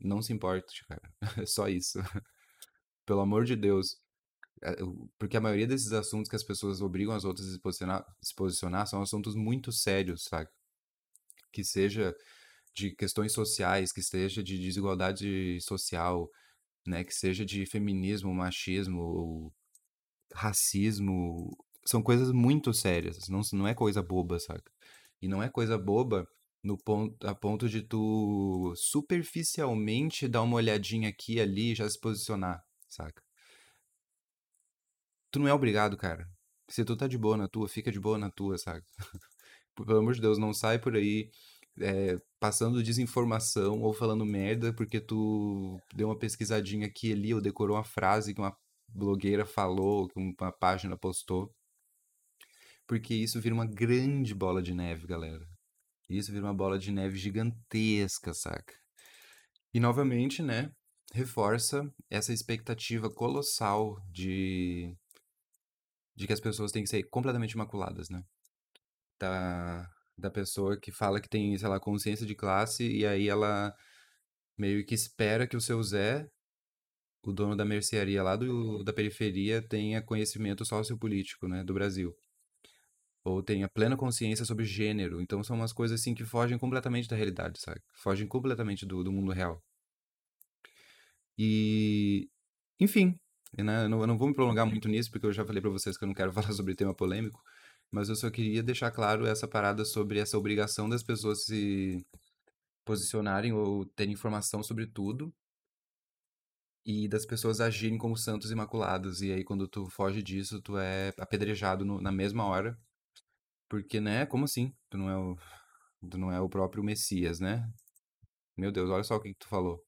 não 0.00 0.22
se 0.22 0.32
importe, 0.32 0.84
cara. 0.86 1.02
É 1.42 1.46
só 1.46 1.68
isso. 1.68 1.98
Pelo 3.06 3.20
amor 3.20 3.44
de 3.44 3.56
Deus. 3.56 4.00
Porque 5.18 5.36
a 5.36 5.40
maioria 5.40 5.66
desses 5.66 5.92
assuntos 5.92 6.28
que 6.28 6.36
as 6.36 6.42
pessoas 6.42 6.80
obrigam 6.80 7.14
as 7.14 7.24
outras 7.24 7.48
a 7.48 7.52
se 7.52 7.58
posicionar, 7.58 8.04
se 8.20 8.34
posicionar 8.34 8.86
são 8.86 9.02
assuntos 9.02 9.34
muito 9.34 9.70
sérios, 9.72 10.24
sabe? 10.24 10.50
Que 11.52 11.64
seja 11.64 12.14
de 12.74 12.90
questões 12.90 13.32
sociais, 13.32 13.92
que 13.92 14.02
seja 14.02 14.42
de 14.42 14.58
desigualdade 14.58 15.60
social, 15.60 16.30
né? 16.86 17.04
Que 17.04 17.14
seja 17.14 17.44
de 17.44 17.64
feminismo, 17.66 18.34
machismo, 18.34 19.52
racismo. 20.32 21.56
São 21.84 22.02
coisas 22.02 22.32
muito 22.32 22.74
sérias, 22.74 23.28
não, 23.28 23.42
não 23.52 23.68
é 23.68 23.74
coisa 23.74 24.02
boba, 24.02 24.40
saca? 24.40 24.70
E 25.22 25.28
não 25.28 25.42
é 25.42 25.48
coisa 25.48 25.78
boba 25.78 26.28
no 26.62 26.76
ponto, 26.76 27.26
a 27.26 27.34
ponto 27.34 27.68
de 27.68 27.82
tu 27.82 28.74
superficialmente 28.76 30.28
dar 30.28 30.42
uma 30.42 30.56
olhadinha 30.56 31.08
aqui 31.08 31.34
e 31.34 31.40
ali 31.40 31.72
e 31.72 31.74
já 31.76 31.88
se 31.88 31.98
posicionar, 32.00 32.64
saca? 32.88 33.25
Tu 35.30 35.38
não 35.38 35.48
é 35.48 35.52
obrigado, 35.54 35.96
cara. 35.96 36.28
Se 36.68 36.84
tu 36.84 36.96
tá 36.96 37.06
de 37.06 37.18
boa 37.18 37.36
na 37.36 37.48
tua, 37.48 37.68
fica 37.68 37.92
de 37.92 38.00
boa 38.00 38.18
na 38.18 38.30
tua, 38.30 38.58
saca? 38.58 38.84
Pelo 39.76 39.98
amor 39.98 40.14
de 40.14 40.20
Deus, 40.20 40.38
não 40.38 40.52
sai 40.54 40.78
por 40.78 40.96
aí 40.96 41.30
é, 41.80 42.16
passando 42.40 42.82
desinformação 42.82 43.82
ou 43.82 43.92
falando 43.92 44.24
merda 44.24 44.72
porque 44.72 45.00
tu 45.00 45.78
deu 45.94 46.08
uma 46.08 46.18
pesquisadinha 46.18 46.86
aqui 46.86 47.08
e 47.08 47.12
ali 47.12 47.34
ou 47.34 47.40
decorou 47.40 47.76
uma 47.76 47.84
frase 47.84 48.34
que 48.34 48.40
uma 48.40 48.56
blogueira 48.88 49.44
falou, 49.44 50.08
que 50.08 50.18
uma 50.18 50.52
página 50.52 50.96
postou. 50.96 51.54
Porque 52.86 53.14
isso 53.14 53.40
vira 53.40 53.54
uma 53.54 53.66
grande 53.66 54.34
bola 54.34 54.62
de 54.62 54.72
neve, 54.72 55.06
galera. 55.06 55.46
Isso 56.08 56.32
vira 56.32 56.44
uma 56.46 56.54
bola 56.54 56.78
de 56.78 56.92
neve 56.92 57.18
gigantesca, 57.18 58.32
saca? 58.32 58.74
E 59.74 59.80
novamente, 59.80 60.40
né, 60.40 60.70
reforça 61.12 61.92
essa 62.08 62.32
expectativa 62.32 63.10
colossal 63.10 63.96
de, 64.10 64.96
de 66.16 66.26
que 66.26 66.32
as 66.32 66.40
pessoas 66.40 66.72
têm 66.72 66.82
que 66.82 66.88
ser 66.88 67.02
completamente 67.04 67.52
imaculadas, 67.52 68.08
né? 68.08 68.24
Da, 69.20 69.88
da 70.16 70.30
pessoa 70.30 70.78
que 70.78 70.90
fala 70.90 71.20
que 71.20 71.28
tem, 71.28 71.56
sei 71.58 71.68
lá, 71.68 71.78
consciência 71.78 72.26
de 72.26 72.34
classe 72.34 72.86
e 72.88 73.06
aí 73.06 73.28
ela 73.28 73.74
meio 74.58 74.84
que 74.84 74.94
espera 74.94 75.46
que 75.46 75.56
o 75.56 75.60
seu 75.60 75.82
Zé, 75.82 76.28
o 77.22 77.32
dono 77.32 77.56
da 77.56 77.64
mercearia 77.64 78.22
lá 78.22 78.36
do, 78.36 78.82
da 78.82 78.92
periferia, 78.92 79.60
tenha 79.62 80.02
conhecimento 80.02 80.64
sociopolítico, 80.64 81.46
né, 81.48 81.62
do 81.64 81.74
Brasil. 81.74 82.16
Ou 83.24 83.42
tenha 83.42 83.68
plena 83.68 83.96
consciência 83.96 84.44
sobre 84.44 84.64
gênero. 84.64 85.20
Então 85.20 85.42
são 85.42 85.56
umas 85.56 85.72
coisas 85.72 86.00
assim 86.00 86.14
que 86.14 86.24
fogem 86.24 86.58
completamente 86.58 87.08
da 87.08 87.16
realidade, 87.16 87.60
sabe? 87.60 87.80
Fogem 87.92 88.26
completamente 88.26 88.86
do, 88.86 89.02
do 89.02 89.12
mundo 89.12 89.32
real. 89.32 89.62
E, 91.38 92.30
enfim, 92.80 93.18
né, 93.64 93.84
eu 93.84 93.88
não, 93.88 94.00
eu 94.02 94.06
não 94.06 94.18
vou 94.18 94.28
me 94.28 94.34
prolongar 94.34 94.66
muito 94.66 94.88
nisso, 94.88 95.10
porque 95.10 95.26
eu 95.26 95.32
já 95.32 95.44
falei 95.44 95.60
pra 95.62 95.70
vocês 95.70 95.96
que 95.96 96.04
eu 96.04 96.08
não 96.08 96.14
quero 96.14 96.32
falar 96.34 96.52
sobre 96.52 96.74
tema 96.74 96.94
polêmico, 96.94 97.42
mas 97.90 98.08
eu 98.08 98.16
só 98.16 98.30
queria 98.30 98.62
deixar 98.62 98.90
claro 98.90 99.26
essa 99.26 99.48
parada 99.48 99.84
sobre 99.84 100.18
essa 100.18 100.38
obrigação 100.38 100.88
das 100.88 101.02
pessoas 101.02 101.44
se 101.46 102.04
posicionarem 102.84 103.52
ou 103.52 103.86
terem 103.86 104.14
informação 104.14 104.62
sobre 104.62 104.86
tudo 104.86 105.34
e 106.84 107.08
das 107.08 107.26
pessoas 107.26 107.60
agirem 107.60 107.98
como 107.98 108.16
santos 108.16 108.50
imaculados. 108.50 109.20
E 109.22 109.32
aí, 109.32 109.44
quando 109.44 109.66
tu 109.68 109.88
foge 109.90 110.22
disso, 110.22 110.60
tu 110.62 110.78
é 110.78 111.12
apedrejado 111.18 111.84
no- 111.84 112.00
na 112.00 112.12
mesma 112.12 112.44
hora, 112.44 112.78
porque, 113.68 114.00
né, 114.00 114.26
como 114.26 114.44
assim? 114.46 114.74
Tu 114.90 114.98
não 114.98 115.10
é 115.10 115.16
o, 115.18 115.36
tu 116.10 116.18
não 116.18 116.32
é 116.32 116.40
o 116.40 116.48
próprio 116.50 116.84
Messias, 116.84 117.40
né? 117.40 117.70
Meu 118.56 118.72
Deus, 118.72 118.90
olha 118.90 119.04
só 119.04 119.16
o 119.16 119.20
que 119.20 119.30
que 119.34 119.40
tu 119.40 119.48
falou, 119.48 119.84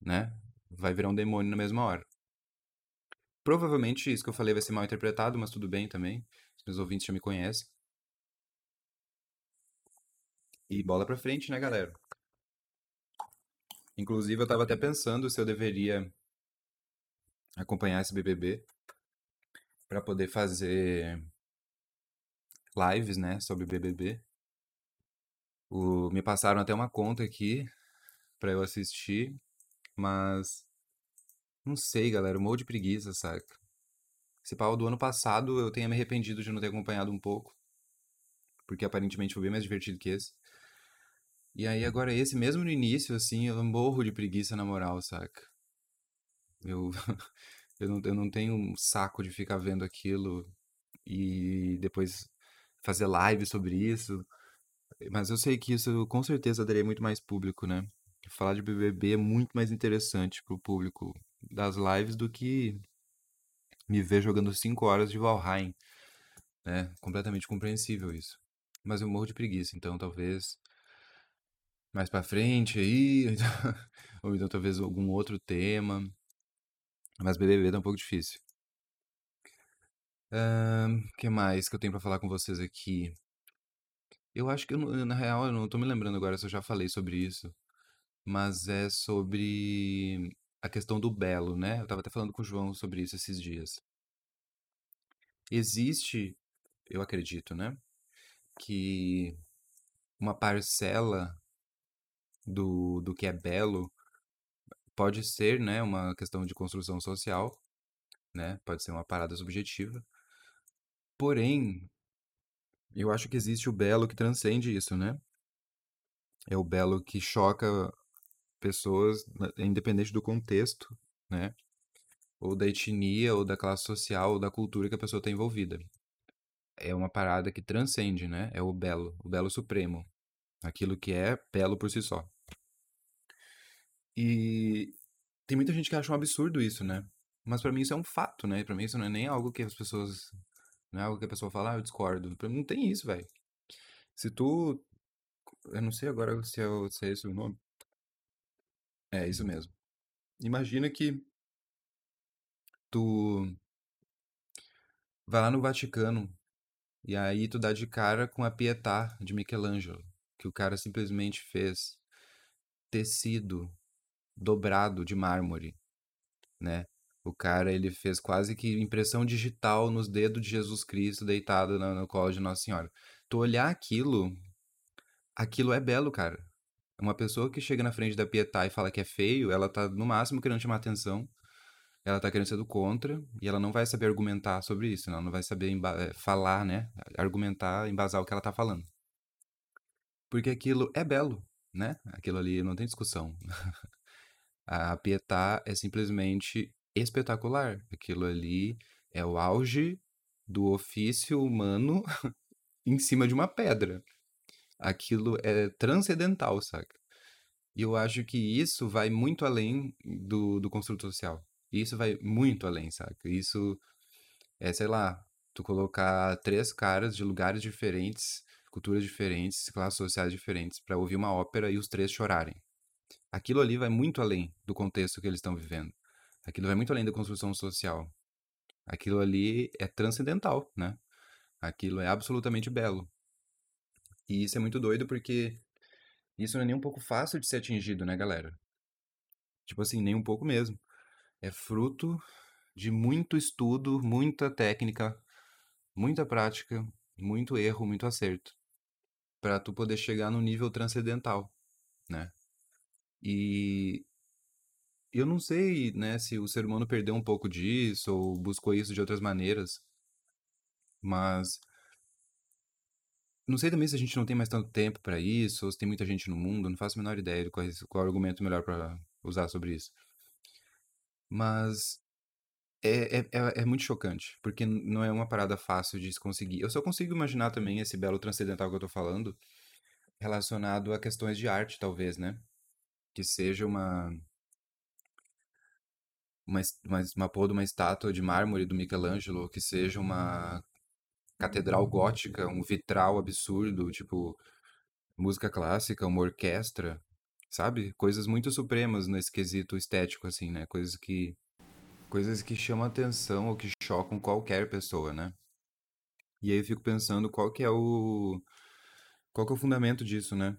né? 0.00 0.30
Vai 0.70 0.92
virar 0.94 1.08
um 1.08 1.14
demônio 1.14 1.50
na 1.50 1.56
mesma 1.56 1.82
hora. 1.84 2.04
Provavelmente 3.44 4.12
isso 4.12 4.22
que 4.22 4.30
eu 4.30 4.34
falei 4.34 4.54
vai 4.54 4.62
ser 4.62 4.72
mal 4.72 4.84
interpretado, 4.84 5.38
mas 5.38 5.50
tudo 5.50 5.68
bem 5.68 5.88
também. 5.88 6.24
Os 6.56 6.64
meus 6.64 6.78
ouvintes 6.78 7.06
já 7.06 7.12
me 7.12 7.20
conhecem. 7.20 7.66
E 10.70 10.82
bola 10.82 11.04
pra 11.04 11.16
frente, 11.16 11.50
né, 11.50 11.58
galera? 11.60 11.92
Inclusive, 13.96 14.42
eu 14.42 14.46
tava 14.46 14.62
até 14.62 14.76
pensando 14.76 15.28
se 15.28 15.40
eu 15.40 15.44
deveria 15.44 16.10
acompanhar 17.56 18.00
esse 18.00 18.14
BBB 18.14 18.64
pra 19.88 20.00
poder 20.00 20.28
fazer 20.28 21.22
lives, 22.76 23.16
né, 23.16 23.38
sobre 23.40 23.66
BBB. 23.66 24.20
O, 25.68 26.10
me 26.10 26.22
passaram 26.22 26.60
até 26.60 26.72
uma 26.72 26.88
conta 26.88 27.22
aqui 27.22 27.66
pra 28.38 28.52
eu 28.52 28.62
assistir, 28.62 29.34
mas 29.96 30.66
não 31.64 31.76
sei, 31.76 32.10
galera, 32.10 32.38
morro 32.38 32.56
de 32.56 32.64
preguiça, 32.64 33.12
saca? 33.12 33.56
Esse 34.44 34.56
pau 34.56 34.76
do 34.76 34.86
ano 34.86 34.98
passado 34.98 35.58
eu 35.60 35.70
tenho 35.70 35.88
me 35.88 35.94
arrependido 35.94 36.42
de 36.42 36.50
não 36.50 36.60
ter 36.60 36.68
acompanhado 36.68 37.12
um 37.12 37.18
pouco, 37.18 37.54
porque 38.66 38.84
aparentemente 38.84 39.34
foi 39.34 39.42
bem 39.42 39.50
mais 39.50 39.62
divertido 39.62 39.98
que 39.98 40.08
esse. 40.10 40.32
E 41.54 41.66
aí 41.66 41.84
agora 41.84 42.12
esse, 42.12 42.34
mesmo 42.36 42.64
no 42.64 42.70
início, 42.70 43.14
assim, 43.14 43.46
eu 43.48 43.62
morro 43.62 44.02
de 44.02 44.12
preguiça 44.12 44.56
na 44.56 44.64
moral, 44.64 45.00
saca? 45.02 45.42
Eu, 46.64 46.90
eu 47.80 47.88
não, 47.88 48.00
eu 48.04 48.14
não 48.14 48.30
tenho 48.30 48.54
um 48.54 48.74
saco 48.76 49.22
de 49.22 49.30
ficar 49.30 49.58
vendo 49.58 49.84
aquilo 49.84 50.46
e 51.06 51.78
depois 51.80 52.28
fazer 52.82 53.06
live 53.06 53.46
sobre 53.46 53.76
isso. 53.76 54.24
Mas 55.10 55.30
eu 55.30 55.36
sei 55.36 55.58
que 55.58 55.74
isso 55.74 56.06
com 56.06 56.22
certeza 56.22 56.64
daria 56.64 56.84
muito 56.84 57.02
mais 57.02 57.20
público, 57.20 57.66
né? 57.66 57.86
Falar 58.28 58.54
de 58.54 58.62
BBB 58.62 59.14
é 59.14 59.16
muito 59.16 59.50
mais 59.54 59.72
interessante 59.72 60.42
pro 60.44 60.58
público 60.58 61.12
das 61.50 61.76
lives 61.76 62.16
do 62.16 62.28
que 62.28 62.80
me 63.88 64.02
ver 64.02 64.22
jogando 64.22 64.52
5 64.54 64.86
horas 64.86 65.10
de 65.10 65.18
Valheim, 65.18 65.74
né? 66.64 66.92
Completamente 67.00 67.46
compreensível 67.46 68.12
isso. 68.12 68.38
Mas 68.84 69.00
eu 69.00 69.08
morro 69.08 69.26
de 69.26 69.34
preguiça, 69.34 69.76
então 69.76 69.98
talvez 69.98 70.58
mais 71.92 72.08
pra 72.08 72.22
frente 72.22 72.78
aí, 72.78 73.26
ou 74.22 74.34
então 74.34 74.48
talvez 74.48 74.78
algum 74.78 75.08
outro 75.10 75.38
tema. 75.38 76.02
Mas 77.20 77.36
BBB 77.38 77.70
tá 77.70 77.78
um 77.78 77.82
pouco 77.82 77.96
difícil. 77.96 78.38
O 80.32 81.16
que 81.18 81.28
mais 81.28 81.68
que 81.68 81.74
eu 81.74 81.78
tenho 81.78 81.92
pra 81.92 82.00
falar 82.00 82.18
com 82.18 82.28
vocês 82.28 82.58
aqui? 82.58 83.12
Eu 84.34 84.48
acho 84.48 84.66
que, 84.66 84.74
eu 84.74 84.78
na 85.04 85.14
real, 85.14 85.46
eu 85.46 85.52
não 85.52 85.68
tô 85.68 85.78
me 85.78 85.84
lembrando 85.86 86.16
agora 86.16 86.38
se 86.38 86.46
eu 86.46 86.50
já 86.50 86.62
falei 86.62 86.88
sobre 86.88 87.16
isso, 87.16 87.54
mas 88.24 88.68
é 88.68 88.90
sobre 88.90 90.30
a 90.62 90.68
questão 90.68 91.00
do 91.00 91.10
belo, 91.10 91.56
né? 91.56 91.80
Eu 91.80 91.86
tava 91.86 92.00
até 92.00 92.08
falando 92.08 92.32
com 92.32 92.40
o 92.40 92.44
João 92.44 92.72
sobre 92.72 93.02
isso 93.02 93.16
esses 93.16 93.40
dias. 93.42 93.80
Existe, 95.50 96.36
eu 96.88 97.02
acredito, 97.02 97.54
né, 97.54 97.76
que 98.58 99.36
uma 100.18 100.34
parcela 100.34 101.36
do, 102.46 103.00
do 103.02 103.14
que 103.14 103.26
é 103.26 103.32
belo 103.32 103.90
pode 104.94 105.24
ser, 105.24 105.58
né, 105.60 105.82
uma 105.82 106.14
questão 106.14 106.46
de 106.46 106.54
construção 106.54 107.00
social, 107.00 107.52
né? 108.34 108.58
Pode 108.64 108.82
ser 108.82 108.92
uma 108.92 109.04
parada 109.04 109.36
subjetiva. 109.36 110.02
Porém, 111.18 111.90
eu 112.94 113.10
acho 113.10 113.28
que 113.28 113.36
existe 113.36 113.68
o 113.68 113.72
belo 113.72 114.06
que 114.06 114.14
transcende 114.14 114.74
isso, 114.74 114.96
né? 114.96 115.18
É 116.48 116.56
o 116.56 116.64
belo 116.64 117.02
que 117.02 117.20
choca 117.20 117.92
pessoas, 118.62 119.26
né, 119.38 119.50
independente 119.58 120.12
do 120.12 120.22
contexto, 120.22 120.96
né? 121.28 121.54
Ou 122.40 122.56
da 122.56 122.66
etnia, 122.68 123.34
ou 123.34 123.44
da 123.44 123.56
classe 123.56 123.84
social, 123.84 124.32
ou 124.34 124.38
da 124.38 124.50
cultura 124.50 124.88
que 124.88 124.94
a 124.94 124.98
pessoa 124.98 125.18
está 125.18 125.30
envolvida. 125.30 125.78
É 126.76 126.94
uma 126.94 127.08
parada 127.10 127.52
que 127.52 127.62
transcende, 127.62 128.28
né? 128.28 128.50
É 128.54 128.62
o 128.62 128.72
belo, 128.72 129.14
o 129.24 129.28
belo 129.28 129.50
supremo. 129.50 130.06
Aquilo 130.62 130.96
que 130.96 131.12
é 131.12 131.38
belo 131.52 131.76
por 131.76 131.90
si 131.90 132.02
só. 132.02 132.28
E 134.16 134.94
tem 135.46 135.56
muita 135.56 135.72
gente 135.72 135.90
que 135.90 135.96
acha 135.96 136.12
um 136.12 136.14
absurdo 136.14 136.60
isso, 136.60 136.84
né? 136.84 137.04
Mas 137.44 137.60
pra 137.62 137.72
mim 137.72 137.80
isso 137.80 137.92
é 137.94 137.96
um 137.96 138.04
fato, 138.04 138.46
né? 138.46 138.62
Pra 138.64 138.74
mim 138.74 138.84
isso 138.84 138.98
não 138.98 139.06
é 139.06 139.08
nem 139.08 139.26
algo 139.26 139.52
que 139.52 139.62
as 139.62 139.74
pessoas. 139.74 140.30
Não 140.92 141.00
é 141.00 141.04
algo 141.04 141.18
que 141.18 141.24
a 141.24 141.28
pessoa 141.28 141.50
fala, 141.50 141.72
ah, 141.72 141.76
eu 141.76 141.82
discordo. 141.82 142.36
Pra 142.36 142.48
mim 142.48 142.58
não 142.58 142.64
tem 142.64 142.90
isso, 142.90 143.06
velho. 143.06 143.26
Se 144.14 144.30
tu. 144.30 144.80
Eu 145.66 145.82
não 145.82 145.92
sei 145.92 146.08
agora 146.08 146.42
se 146.44 146.60
é, 146.60 146.66
se 146.90 147.06
é 147.06 147.10
esse 147.10 147.26
o 147.26 147.34
nome. 147.34 147.56
É, 149.12 149.28
isso 149.28 149.44
mesmo. 149.44 149.70
Imagina 150.40 150.90
que 150.90 151.22
tu 152.90 153.46
vai 155.26 155.40
lá 155.42 155.50
no 155.50 155.60
Vaticano 155.60 156.28
e 157.04 157.14
aí 157.16 157.46
tu 157.48 157.58
dá 157.58 157.72
de 157.72 157.86
cara 157.86 158.26
com 158.26 158.42
a 158.42 158.50
Pietà 158.50 159.16
de 159.20 159.34
Michelangelo, 159.34 160.02
que 160.38 160.48
o 160.48 160.52
cara 160.52 160.76
simplesmente 160.76 161.42
fez 161.42 161.98
tecido 162.90 163.70
dobrado 164.36 165.04
de 165.04 165.14
mármore, 165.14 165.76
né? 166.60 166.86
O 167.24 167.32
cara, 167.32 167.72
ele 167.72 167.90
fez 167.90 168.18
quase 168.18 168.56
que 168.56 168.80
impressão 168.80 169.24
digital 169.24 169.90
nos 169.90 170.08
dedos 170.08 170.42
de 170.42 170.50
Jesus 170.50 170.82
Cristo 170.84 171.24
deitado 171.24 171.78
no, 171.78 171.94
no 171.94 172.06
colo 172.06 172.32
de 172.32 172.40
Nossa 172.40 172.62
Senhora. 172.62 172.90
tu 173.28 173.38
olhar 173.38 173.70
aquilo, 173.70 174.36
aquilo 175.36 175.72
é 175.72 175.80
belo, 175.80 176.10
cara. 176.10 176.44
Uma 177.02 177.16
pessoa 177.16 177.50
que 177.50 177.60
chega 177.60 177.82
na 177.82 177.90
frente 177.90 178.16
da 178.16 178.24
Pietá 178.24 178.64
e 178.64 178.70
fala 178.70 178.88
que 178.88 179.00
é 179.00 179.04
feio, 179.04 179.50
ela 179.50 179.68
tá 179.68 179.88
no 179.88 180.06
máximo 180.06 180.40
querendo 180.40 180.60
chamar 180.60 180.76
atenção. 180.76 181.28
Ela 182.04 182.20
tá 182.20 182.30
querendo 182.30 182.46
ser 182.46 182.56
do 182.56 182.64
contra 182.64 183.20
e 183.40 183.48
ela 183.48 183.58
não 183.58 183.72
vai 183.72 183.84
saber 183.84 184.06
argumentar 184.06 184.62
sobre 184.62 184.86
isso, 184.86 185.10
ela 185.10 185.20
não 185.20 185.32
vai 185.32 185.42
saber 185.42 185.72
eh, 185.72 186.12
falar, 186.14 186.64
né? 186.64 186.88
Argumentar, 187.18 187.88
embasar 187.88 188.22
o 188.22 188.24
que 188.24 188.32
ela 188.32 188.40
tá 188.40 188.52
falando. 188.52 188.84
Porque 190.30 190.50
aquilo 190.50 190.92
é 190.94 191.02
belo, 191.02 191.42
né? 191.74 191.96
Aquilo 192.12 192.38
ali 192.38 192.62
não 192.62 192.76
tem 192.76 192.86
discussão. 192.86 193.36
A 194.64 194.96
Pietá 194.96 195.60
é 195.66 195.74
simplesmente 195.74 196.72
espetacular. 196.94 197.78
Aquilo 197.92 198.26
ali 198.26 198.76
é 199.12 199.24
o 199.24 199.38
auge 199.38 199.98
do 200.46 200.66
ofício 200.66 201.42
humano 201.42 202.04
em 202.86 202.96
cima 203.00 203.26
de 203.26 203.34
uma 203.34 203.48
pedra. 203.48 204.00
Aquilo 204.82 205.38
é 205.44 205.68
transcendental, 205.70 206.60
saca? 206.60 206.98
E 207.76 207.82
eu 207.82 207.94
acho 207.96 208.24
que 208.24 208.36
isso 208.36 208.88
vai 208.88 209.08
muito 209.08 209.46
além 209.46 209.94
do, 210.04 210.58
do 210.60 210.68
construto 210.68 211.02
social. 211.02 211.40
Isso 211.70 211.96
vai 211.96 212.18
muito 212.20 212.66
além, 212.66 212.90
saca? 212.90 213.28
Isso 213.28 213.78
é, 214.60 214.72
sei 214.72 214.88
lá, 214.88 215.24
tu 215.54 215.62
colocar 215.62 216.36
três 216.38 216.72
caras 216.72 217.16
de 217.16 217.22
lugares 217.22 217.62
diferentes, 217.62 218.42
culturas 218.72 219.04
diferentes, 219.04 219.70
classes 219.70 219.96
sociais 219.96 220.32
diferentes, 220.32 220.80
para 220.80 220.98
ouvir 220.98 221.16
uma 221.16 221.32
ópera 221.32 221.70
e 221.70 221.78
os 221.78 221.86
três 221.86 222.10
chorarem. 222.10 222.60
Aquilo 223.30 223.60
ali 223.60 223.76
vai 223.78 223.88
muito 223.88 224.20
além 224.20 224.52
do 224.64 224.74
contexto 224.74 225.20
que 225.20 225.28
eles 225.28 225.38
estão 225.38 225.54
vivendo. 225.54 225.92
Aquilo 226.44 226.66
vai 226.66 226.74
muito 226.76 226.92
além 226.92 227.04
da 227.04 227.12
construção 227.12 227.54
social. 227.54 228.12
Aquilo 228.84 229.20
ali 229.20 229.70
é 229.78 229.86
transcendental, 229.86 230.70
né? 230.76 230.98
Aquilo 231.60 232.00
é 232.00 232.08
absolutamente 232.08 232.68
belo. 232.68 233.08
E 234.28 234.44
isso 234.44 234.56
é 234.56 234.60
muito 234.60 234.80
doido 234.80 235.06
porque 235.06 235.58
isso 236.38 236.56
não 236.56 236.62
é 236.62 236.66
nem 236.66 236.74
um 236.74 236.80
pouco 236.80 237.00
fácil 237.00 237.38
de 237.38 237.46
ser 237.46 237.56
atingido, 237.56 238.04
né, 238.04 238.16
galera? 238.16 238.58
Tipo 239.66 239.82
assim, 239.82 240.02
nem 240.02 240.14
um 240.14 240.22
pouco 240.22 240.44
mesmo. 240.44 240.78
É 241.40 241.50
fruto 241.50 242.18
de 242.74 242.90
muito 242.90 243.36
estudo, 243.36 244.00
muita 244.02 244.50
técnica, 244.50 245.18
muita 245.94 246.24
prática, 246.24 246.86
muito 247.16 247.56
erro, 247.58 247.86
muito 247.86 248.06
acerto, 248.06 248.56
para 249.40 249.60
tu 249.60 249.72
poder 249.72 249.96
chegar 249.96 250.30
no 250.30 250.40
nível 250.40 250.70
transcendental, 250.70 251.52
né? 252.08 252.32
E 253.22 254.04
eu 255.12 255.26
não 255.26 255.38
sei, 255.38 255.92
né, 255.92 256.18
se 256.18 256.38
o 256.38 256.48
ser 256.48 256.64
humano 256.64 256.86
perdeu 256.86 257.14
um 257.14 257.22
pouco 257.22 257.48
disso 257.48 258.14
ou 258.14 258.38
buscou 258.38 258.74
isso 258.74 258.94
de 258.94 259.00
outras 259.00 259.20
maneiras, 259.20 259.82
mas 261.00 261.60
não 263.46 263.58
sei 263.58 263.70
também 263.70 263.88
se 263.88 263.94
a 263.96 263.98
gente 263.98 264.16
não 264.16 264.24
tem 264.26 264.36
mais 264.36 264.48
tanto 264.48 264.70
tempo 264.70 265.00
para 265.00 265.18
isso, 265.18 265.66
ou 265.66 265.72
se 265.72 265.78
tem 265.78 265.86
muita 265.88 266.06
gente 266.06 266.30
no 266.30 266.36
mundo, 266.36 266.70
não 266.70 266.76
faço 266.76 266.98
a 266.98 267.02
menor 267.02 267.18
ideia 267.18 267.44
de 267.44 267.50
qual, 267.50 267.66
qual 267.88 268.04
o 268.04 268.06
argumento 268.06 268.42
melhor 268.42 268.62
para 268.62 268.98
usar 269.22 269.48
sobre 269.48 269.74
isso. 269.74 269.90
Mas 271.28 272.00
é, 272.82 273.18
é, 273.18 273.28
é, 273.32 273.62
é 273.62 273.64
muito 273.64 273.84
chocante, 273.84 274.38
porque 274.42 274.66
não 274.66 275.04
é 275.04 275.12
uma 275.12 275.28
parada 275.28 275.56
fácil 275.56 276.00
de 276.00 276.12
se 276.12 276.20
conseguir. 276.20 276.60
Eu 276.60 276.70
só 276.70 276.82
consigo 276.82 277.14
imaginar 277.14 277.50
também 277.50 277.80
esse 277.80 277.96
belo 277.96 278.18
transcendental 278.18 278.68
que 278.68 278.76
eu 278.76 278.80
tô 278.80 278.88
falando 278.88 279.36
relacionado 280.20 280.92
a 280.92 280.98
questões 280.98 281.38
de 281.38 281.48
arte, 281.48 281.78
talvez, 281.78 282.16
né? 282.16 282.38
Que 283.14 283.24
seja 283.24 283.66
uma. 283.66 284.16
Uma, 286.46 286.60
uma, 286.84 287.02
uma 287.16 287.28
porra 287.28 287.48
de 287.48 287.52
uma 287.52 287.64
estátua 287.64 288.12
de 288.12 288.20
mármore 288.20 288.66
do 288.66 288.74
Michelangelo, 288.74 289.48
que 289.48 289.60
seja 289.60 290.00
uma 290.00 290.62
catedral 291.42 291.84
gótica, 291.86 292.46
um 292.46 292.62
vitral 292.62 293.18
absurdo, 293.18 293.90
tipo 293.90 294.38
música 295.16 295.50
clássica, 295.50 296.06
uma 296.06 296.22
orquestra, 296.22 297.02
sabe? 297.50 297.92
Coisas 297.94 298.26
muito 298.28 298.50
supremas 298.50 299.08
nesse 299.08 299.30
quesito 299.30 299.76
estético, 299.76 300.26
assim, 300.28 300.50
né? 300.52 300.66
Coisas 300.66 300.96
que. 300.96 301.36
Coisas 302.08 302.42
que 302.42 302.54
chamam 302.54 302.84
atenção 302.84 303.48
ou 303.48 303.56
que 303.56 303.70
chocam 303.82 304.20
qualquer 304.20 304.68
pessoa, 304.68 305.12
né? 305.12 305.32
E 306.42 306.52
aí 306.52 306.58
eu 306.58 306.64
fico 306.64 306.82
pensando 306.82 307.30
qual 307.30 307.50
que 307.52 307.62
é 307.64 307.70
o. 307.70 308.40
Qual 309.32 309.46
que 309.46 309.52
é 309.52 309.56
o 309.56 309.58
fundamento 309.58 310.04
disso, 310.04 310.36
né? 310.36 310.56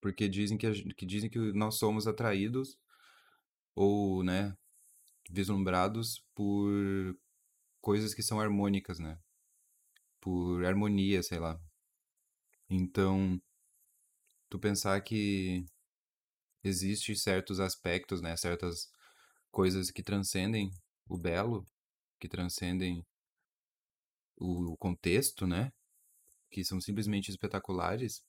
Porque 0.00 0.28
dizem 0.28 0.58
que, 0.58 0.94
que 0.94 1.06
dizem 1.06 1.30
que 1.30 1.38
nós 1.52 1.76
somos 1.76 2.06
atraídos 2.06 2.78
ou, 3.74 4.24
né, 4.24 4.56
vislumbrados 5.30 6.24
por 6.34 7.16
coisas 7.80 8.14
que 8.14 8.22
são 8.22 8.40
harmônicas, 8.40 8.98
né? 8.98 9.18
Por 10.20 10.64
harmonia, 10.64 11.22
sei 11.24 11.38
lá. 11.40 11.58
Então, 12.70 13.40
tu 14.48 14.58
pensar 14.58 15.00
que 15.02 15.64
existe 16.62 17.14
certos 17.16 17.60
aspectos, 17.60 18.20
né, 18.22 18.36
certas 18.36 18.90
coisas 19.50 19.90
que 19.90 20.02
transcendem 20.02 20.70
o 21.08 21.18
belo, 21.18 21.66
que 22.20 22.28
transcendem 22.28 23.04
o 24.36 24.76
contexto, 24.76 25.46
né, 25.46 25.72
que 26.50 26.64
são 26.64 26.80
simplesmente 26.80 27.30
espetaculares, 27.30 28.22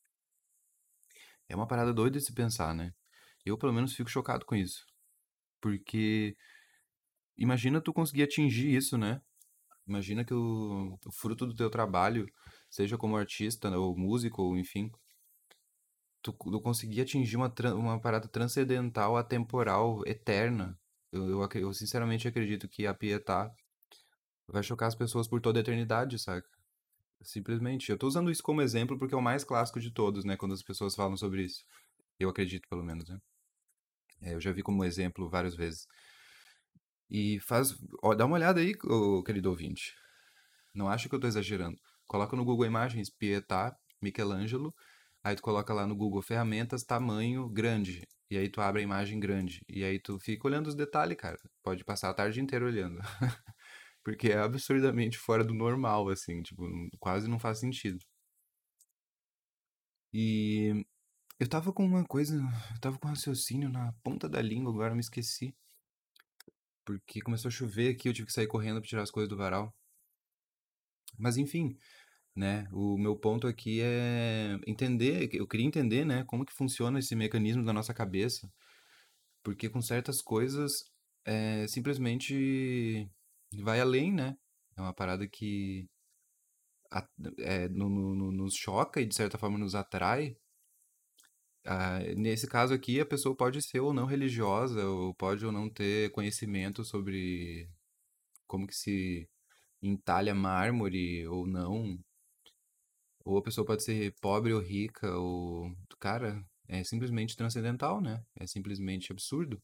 é 1.47 1.55
uma 1.55 1.67
parada 1.67 1.93
doida 1.93 2.17
de 2.19 2.25
se 2.25 2.33
pensar, 2.33 2.73
né? 2.73 2.93
Eu, 3.45 3.57
pelo 3.57 3.73
menos, 3.73 3.95
fico 3.95 4.09
chocado 4.09 4.45
com 4.45 4.55
isso. 4.55 4.85
Porque 5.61 6.35
imagina 7.37 7.81
tu 7.81 7.91
conseguir 7.93 8.23
atingir 8.23 8.75
isso, 8.75 8.97
né? 8.97 9.21
Imagina 9.89 10.23
que 10.23 10.33
o, 10.33 10.97
o 11.03 11.11
fruto 11.11 11.47
do 11.47 11.55
teu 11.55 11.69
trabalho, 11.69 12.31
seja 12.69 12.97
como 12.97 13.17
artista 13.17 13.75
ou 13.75 13.97
músico, 13.97 14.43
ou 14.43 14.57
enfim, 14.57 14.91
tu, 16.21 16.31
tu 16.31 16.61
conseguir 16.61 17.01
atingir 17.01 17.35
uma, 17.35 17.51
uma 17.73 17.99
parada 17.99 18.27
transcendental, 18.27 19.17
atemporal, 19.17 20.03
eterna. 20.05 20.77
Eu, 21.11 21.27
eu, 21.27 21.49
eu 21.55 21.73
sinceramente 21.73 22.27
acredito 22.27 22.67
que 22.67 22.85
a 22.85 22.93
Pietá 22.93 23.51
vai 24.47 24.61
chocar 24.61 24.87
as 24.87 24.95
pessoas 24.95 25.27
por 25.27 25.41
toda 25.41 25.59
a 25.59 25.61
eternidade, 25.61 26.19
saca? 26.19 26.47
Simplesmente. 27.23 27.89
Eu 27.91 27.97
tô 27.97 28.07
usando 28.07 28.29
isso 28.31 28.43
como 28.43 28.61
exemplo 28.61 28.97
porque 28.97 29.15
é 29.15 29.17
o 29.17 29.21
mais 29.21 29.43
clássico 29.43 29.79
de 29.79 29.91
todos, 29.91 30.23
né? 30.23 30.37
Quando 30.37 30.53
as 30.53 30.63
pessoas 30.63 30.95
falam 30.95 31.17
sobre 31.17 31.43
isso. 31.43 31.65
Eu 32.19 32.29
acredito, 32.29 32.69
pelo 32.69 32.83
menos, 32.83 33.09
né? 33.09 33.19
É, 34.21 34.33
eu 34.35 34.41
já 34.41 34.51
vi 34.51 34.61
como 34.61 34.83
exemplo 34.85 35.29
várias 35.29 35.55
vezes. 35.55 35.87
E 37.09 37.39
faz. 37.41 37.75
Ó, 38.03 38.13
dá 38.13 38.25
uma 38.25 38.35
olhada 38.35 38.59
aí, 38.59 38.73
querido 39.25 39.49
ouvinte. 39.49 39.93
Não 40.73 40.89
acho 40.89 41.09
que 41.09 41.15
eu 41.15 41.19
tô 41.19 41.27
exagerando. 41.27 41.77
Coloca 42.07 42.35
no 42.35 42.45
Google 42.45 42.65
Imagens 42.65 43.09
Pietà, 43.09 43.75
Michelangelo. 44.01 44.73
Aí 45.23 45.35
tu 45.35 45.41
coloca 45.41 45.73
lá 45.73 45.85
no 45.85 45.95
Google 45.95 46.21
ferramentas, 46.21 46.83
tamanho 46.83 47.49
grande. 47.49 48.07
E 48.31 48.37
aí 48.37 48.49
tu 48.49 48.61
abre 48.61 48.81
a 48.81 48.83
imagem 48.83 49.19
grande. 49.19 49.61
E 49.67 49.83
aí 49.83 49.99
tu 49.99 50.19
fica 50.19 50.47
olhando 50.47 50.67
os 50.67 50.75
detalhes, 50.75 51.17
cara. 51.17 51.37
Pode 51.63 51.83
passar 51.83 52.09
a 52.09 52.13
tarde 52.13 52.39
inteira 52.41 52.65
olhando. 52.65 52.99
Porque 54.03 54.29
é 54.29 54.39
absurdamente 54.39 55.17
fora 55.17 55.43
do 55.43 55.53
normal, 55.53 56.09
assim, 56.09 56.41
tipo, 56.41 56.63
quase 56.99 57.27
não 57.27 57.39
faz 57.39 57.59
sentido. 57.59 57.99
E 60.13 60.85
eu 61.39 61.47
tava 61.47 61.71
com 61.73 61.85
uma 61.85 62.03
coisa, 62.05 62.35
eu 62.35 62.79
tava 62.81 62.97
com 62.97 63.07
um 63.07 63.11
raciocínio 63.11 63.69
na 63.69 63.93
ponta 64.03 64.27
da 64.27 64.41
língua, 64.41 64.71
agora 64.73 64.93
me 64.93 65.01
esqueci. 65.01 65.55
Porque 66.89 67.21
começou 67.21 67.49
a 67.49 67.51
chover 67.51 67.93
aqui, 67.93 68.09
eu 68.09 68.13
tive 68.13 68.25
que 68.25 68.33
sair 68.33 68.47
correndo 68.47 68.81
pra 68.81 68.89
tirar 68.89 69.03
as 69.03 69.11
coisas 69.11 69.29
do 69.29 69.37
varal. 69.37 69.71
Mas 71.19 71.37
enfim, 71.37 71.77
né, 72.35 72.67
o 72.71 72.97
meu 72.97 73.15
ponto 73.15 73.45
aqui 73.45 73.79
é 73.79 74.59
entender, 74.65 75.29
eu 75.33 75.47
queria 75.47 75.67
entender, 75.67 76.03
né, 76.03 76.23
como 76.25 76.43
que 76.43 76.51
funciona 76.51 76.97
esse 76.97 77.15
mecanismo 77.15 77.63
da 77.63 77.71
nossa 77.71 77.93
cabeça. 77.93 78.51
Porque 79.43 79.69
com 79.69 79.83
certas 79.83 80.19
coisas, 80.19 80.91
é, 81.25 81.67
simplesmente 81.67 83.07
vai 83.53 83.79
além, 83.79 84.11
né? 84.11 84.35
É 84.75 84.81
uma 84.81 84.93
parada 84.93 85.27
que 85.27 85.87
é, 87.37 87.69
no, 87.69 87.87
no, 87.87 88.31
nos 88.31 88.55
choca 88.55 88.99
e 88.99 89.05
de 89.05 89.13
certa 89.15 89.37
forma 89.37 89.59
nos 89.59 89.75
atrai. 89.75 90.35
Ah, 91.71 91.99
nesse 92.17 92.47
caso 92.47 92.73
aqui, 92.73 92.99
a 92.99 93.05
pessoa 93.05 93.35
pode 93.35 93.61
ser 93.61 93.79
ou 93.79 93.93
não 93.93 94.05
religiosa, 94.07 94.83
ou 94.87 95.13
pode 95.13 95.45
ou 95.45 95.51
não 95.51 95.69
ter 95.69 96.09
conhecimento 96.11 96.83
sobre 96.83 97.69
como 98.47 98.67
que 98.67 98.75
se 98.75 99.29
entalha 99.81 100.35
mármore 100.35 101.27
ou 101.27 101.47
não. 101.47 101.99
Ou 103.23 103.37
a 103.37 103.41
pessoa 103.41 103.65
pode 103.65 103.83
ser 103.83 104.13
pobre 104.21 104.53
ou 104.53 104.59
rica, 104.61 105.09
ou. 105.17 105.71
Cara, 105.99 106.43
é 106.67 106.83
simplesmente 106.83 107.35
transcendental, 107.37 108.01
né? 108.01 108.23
É 108.35 108.45
simplesmente 108.47 109.11
absurdo. 109.11 109.61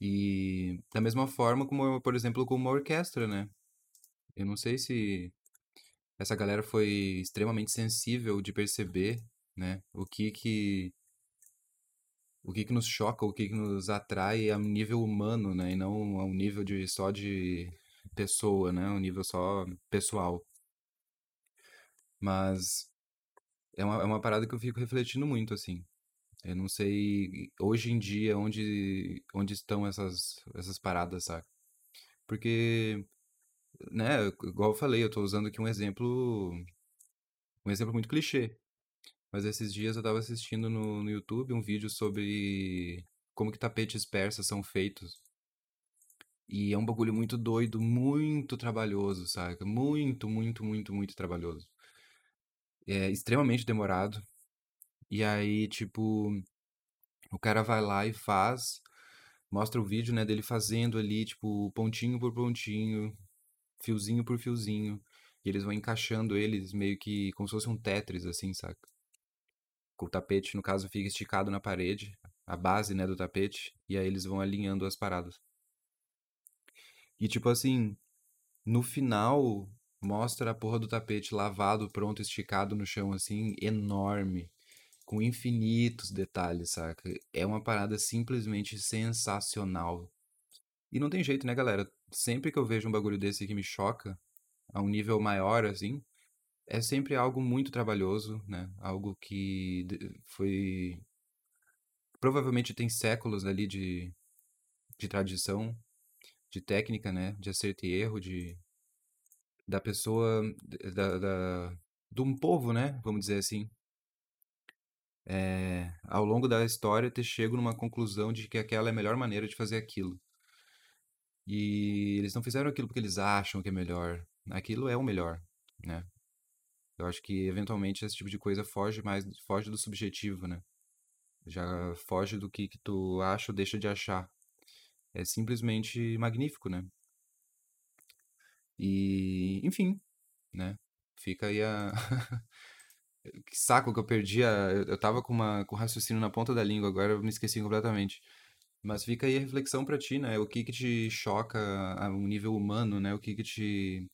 E 0.00 0.80
da 0.94 1.00
mesma 1.00 1.26
forma 1.26 1.66
como, 1.66 2.00
por 2.00 2.14
exemplo, 2.14 2.46
com 2.46 2.54
uma 2.54 2.70
orquestra, 2.70 3.26
né? 3.26 3.48
Eu 4.36 4.46
não 4.46 4.56
sei 4.56 4.78
se 4.78 5.32
essa 6.18 6.36
galera 6.36 6.62
foi 6.62 6.88
extremamente 7.22 7.72
sensível 7.72 8.42
de 8.42 8.52
perceber, 8.52 9.22
né? 9.58 9.82
O 9.92 10.06
que 10.06 10.30
que 10.30 10.92
o 12.42 12.52
que 12.52 12.64
que 12.64 12.72
nos 12.72 12.86
choca, 12.86 13.26
o 13.26 13.32
que 13.32 13.48
que 13.48 13.54
nos 13.54 13.90
atrai 13.90 14.50
a 14.50 14.58
nível 14.58 15.02
humano, 15.02 15.54
né? 15.54 15.72
E 15.72 15.76
não 15.76 16.18
a 16.20 16.24
um 16.24 16.34
nível 16.34 16.64
de 16.64 16.86
só 16.88 17.10
de 17.10 17.70
pessoa, 18.14 18.72
né? 18.72 18.88
Um 18.88 18.98
nível 19.00 19.22
só 19.24 19.66
pessoal. 19.90 20.42
Mas 22.20 22.88
é 23.76 23.84
uma, 23.84 24.02
é 24.02 24.04
uma 24.04 24.20
parada 24.20 24.46
que 24.46 24.54
eu 24.54 24.58
fico 24.60 24.80
refletindo 24.80 25.26
muito, 25.26 25.54
assim. 25.54 25.84
Eu 26.44 26.56
não 26.56 26.68
sei 26.68 27.50
hoje 27.60 27.92
em 27.92 27.98
dia 27.98 28.38
onde, 28.38 29.22
onde 29.34 29.54
estão 29.54 29.86
essas, 29.86 30.36
essas 30.56 30.78
paradas, 30.78 31.24
sabe? 31.24 31.46
Porque, 32.26 33.04
né, 33.92 34.26
igual 34.44 34.72
eu 34.72 34.76
falei, 34.76 35.02
eu 35.04 35.10
tô 35.10 35.22
usando 35.22 35.48
aqui 35.48 35.60
um 35.60 35.68
exemplo, 35.68 36.52
um 37.64 37.70
exemplo 37.70 37.92
muito 37.92 38.08
clichê. 38.08 38.56
Mas 39.32 39.44
esses 39.44 39.72
dias 39.72 39.96
eu 39.96 40.02
tava 40.02 40.18
assistindo 40.18 40.70
no, 40.70 41.02
no 41.02 41.10
YouTube 41.10 41.52
um 41.52 41.62
vídeo 41.62 41.90
sobre 41.90 43.04
como 43.34 43.52
que 43.52 43.58
tapetes 43.58 44.04
persas 44.04 44.46
são 44.46 44.62
feitos. 44.62 45.20
E 46.48 46.72
é 46.72 46.78
um 46.78 46.84
bagulho 46.84 47.12
muito 47.12 47.36
doido, 47.36 47.80
muito 47.80 48.56
trabalhoso, 48.56 49.26
saca? 49.26 49.64
Muito, 49.64 50.28
muito, 50.28 50.64
muito, 50.64 50.94
muito 50.94 51.14
trabalhoso. 51.14 51.68
É 52.86 53.10
extremamente 53.10 53.64
demorado. 53.66 54.22
E 55.10 55.24
aí, 55.24 55.68
tipo, 55.68 56.30
o 57.32 57.38
cara 57.38 57.62
vai 57.62 57.80
lá 57.80 58.06
e 58.06 58.12
faz, 58.12 58.80
mostra 59.50 59.80
o 59.80 59.84
vídeo, 59.84 60.14
né, 60.14 60.24
dele 60.24 60.42
fazendo 60.42 60.98
ali, 60.98 61.24
tipo, 61.24 61.70
pontinho 61.72 62.18
por 62.18 62.32
pontinho, 62.34 63.16
fiozinho 63.82 64.24
por 64.24 64.38
fiozinho. 64.38 65.00
E 65.44 65.48
eles 65.48 65.64
vão 65.64 65.72
encaixando 65.72 66.36
eles 66.36 66.72
meio 66.72 66.98
que 66.98 67.32
como 67.32 67.48
se 67.48 67.52
fosse 67.54 67.68
um 67.68 67.76
Tetris, 67.76 68.26
assim, 68.26 68.54
saca? 68.54 68.88
O 70.00 70.08
tapete, 70.08 70.56
no 70.56 70.62
caso, 70.62 70.88
fica 70.88 71.08
esticado 71.08 71.50
na 71.50 71.60
parede, 71.60 72.16
a 72.46 72.56
base, 72.56 72.94
né, 72.94 73.06
do 73.06 73.16
tapete, 73.16 73.74
e 73.88 73.98
aí 73.98 74.06
eles 74.06 74.24
vão 74.24 74.40
alinhando 74.40 74.86
as 74.86 74.96
paradas. 74.96 75.40
E 77.20 77.26
tipo 77.26 77.48
assim, 77.48 77.96
no 78.64 78.82
final 78.82 79.68
mostra 80.00 80.52
a 80.52 80.54
porra 80.54 80.78
do 80.78 80.86
tapete 80.88 81.34
lavado, 81.34 81.90
pronto, 81.90 82.22
esticado 82.22 82.76
no 82.76 82.86
chão 82.86 83.12
assim, 83.12 83.56
enorme, 83.60 84.50
com 85.04 85.20
infinitos 85.20 86.10
detalhes, 86.10 86.70
saca? 86.70 87.12
É 87.32 87.44
uma 87.44 87.62
parada 87.62 87.98
simplesmente 87.98 88.78
sensacional. 88.78 90.10
E 90.92 91.00
não 91.00 91.10
tem 91.10 91.24
jeito, 91.24 91.46
né, 91.46 91.54
galera? 91.54 91.90
Sempre 92.10 92.52
que 92.52 92.58
eu 92.58 92.64
vejo 92.64 92.88
um 92.88 92.92
bagulho 92.92 93.18
desse 93.18 93.46
que 93.46 93.54
me 93.54 93.62
choca, 93.62 94.18
a 94.72 94.80
um 94.80 94.88
nível 94.88 95.20
maior 95.20 95.64
assim, 95.64 96.02
é 96.68 96.80
sempre 96.80 97.16
algo 97.16 97.40
muito 97.40 97.70
trabalhoso, 97.70 98.42
né? 98.46 98.70
Algo 98.78 99.16
que 99.20 99.86
foi 100.26 101.00
provavelmente 102.20 102.74
tem 102.74 102.88
séculos 102.88 103.44
ali 103.44 103.66
de, 103.66 104.12
de 104.98 105.08
tradição, 105.08 105.76
de 106.50 106.60
técnica, 106.60 107.12
né? 107.12 107.36
De 107.38 107.50
acerto 107.50 107.86
e 107.86 107.92
erro, 107.92 108.20
de 108.20 108.56
da 109.66 109.80
pessoa, 109.80 110.42
da, 110.94 111.18
da, 111.18 111.76
de 112.10 112.22
um 112.22 112.36
povo, 112.36 112.72
né? 112.72 113.00
Vamos 113.04 113.20
dizer 113.22 113.38
assim. 113.38 113.68
É, 115.26 115.92
ao 116.04 116.24
longo 116.24 116.48
da 116.48 116.64
história 116.64 117.10
ter 117.10 117.22
chego 117.22 117.54
numa 117.56 117.76
conclusão 117.76 118.32
de 118.32 118.48
que 118.48 118.56
aquela 118.56 118.88
é 118.88 118.92
a 118.92 118.94
melhor 118.94 119.14
maneira 119.16 119.46
de 119.46 119.54
fazer 119.56 119.76
aquilo. 119.76 120.18
E 121.46 122.16
eles 122.18 122.34
não 122.34 122.42
fizeram 122.42 122.70
aquilo 122.70 122.88
porque 122.88 123.00
eles 123.00 123.18
acham 123.18 123.62
que 123.62 123.68
é 123.68 123.72
melhor. 123.72 124.22
Aquilo 124.50 124.88
é 124.88 124.96
o 124.96 125.02
melhor, 125.02 125.38
né? 125.84 126.04
Eu 126.98 127.06
acho 127.06 127.22
que 127.22 127.46
eventualmente 127.46 128.04
esse 128.04 128.16
tipo 128.16 128.30
de 128.30 128.38
coisa 128.38 128.64
foge 128.64 129.02
mais, 129.02 129.24
foge 129.46 129.70
do 129.70 129.78
subjetivo, 129.78 130.46
né? 130.48 130.62
Já 131.46 131.94
foge 131.96 132.38
do 132.38 132.50
que, 132.50 132.68
que 132.68 132.78
tu 132.78 133.20
acha 133.22 133.52
ou 133.52 133.56
deixa 133.56 133.78
de 133.78 133.88
achar. 133.88 134.30
É 135.14 135.24
simplesmente 135.24 136.18
magnífico, 136.18 136.68
né? 136.68 136.84
E, 138.78 139.60
enfim, 139.64 140.00
né? 140.52 140.78
Fica 141.16 141.46
aí 141.48 141.62
a. 141.62 141.92
Que 143.46 143.56
saco 143.56 143.92
que 143.92 144.00
eu 144.00 144.04
perdi 144.06 144.42
a... 144.44 144.70
Eu 144.72 144.98
tava 144.98 145.22
com, 145.22 145.32
uma... 145.34 145.64
com 145.66 145.76
o 145.76 145.78
raciocínio 145.78 146.20
na 146.20 146.30
ponta 146.30 146.54
da 146.54 146.64
língua, 146.64 146.88
agora 146.88 147.12
eu 147.12 147.22
me 147.22 147.28
esqueci 147.28 147.60
completamente. 147.60 148.20
Mas 148.82 149.04
fica 149.04 149.26
aí 149.26 149.36
a 149.36 149.40
reflexão 149.40 149.84
pra 149.84 149.98
ti, 149.98 150.18
né? 150.18 150.38
O 150.38 150.46
que 150.46 150.64
que 150.64 150.72
te 150.72 151.10
choca 151.10 151.58
a 151.98 152.08
um 152.10 152.26
nível 152.26 152.54
humano, 152.56 153.00
né? 153.00 153.14
O 153.14 153.18
que 153.18 153.34
que 153.34 153.42
te... 153.42 154.08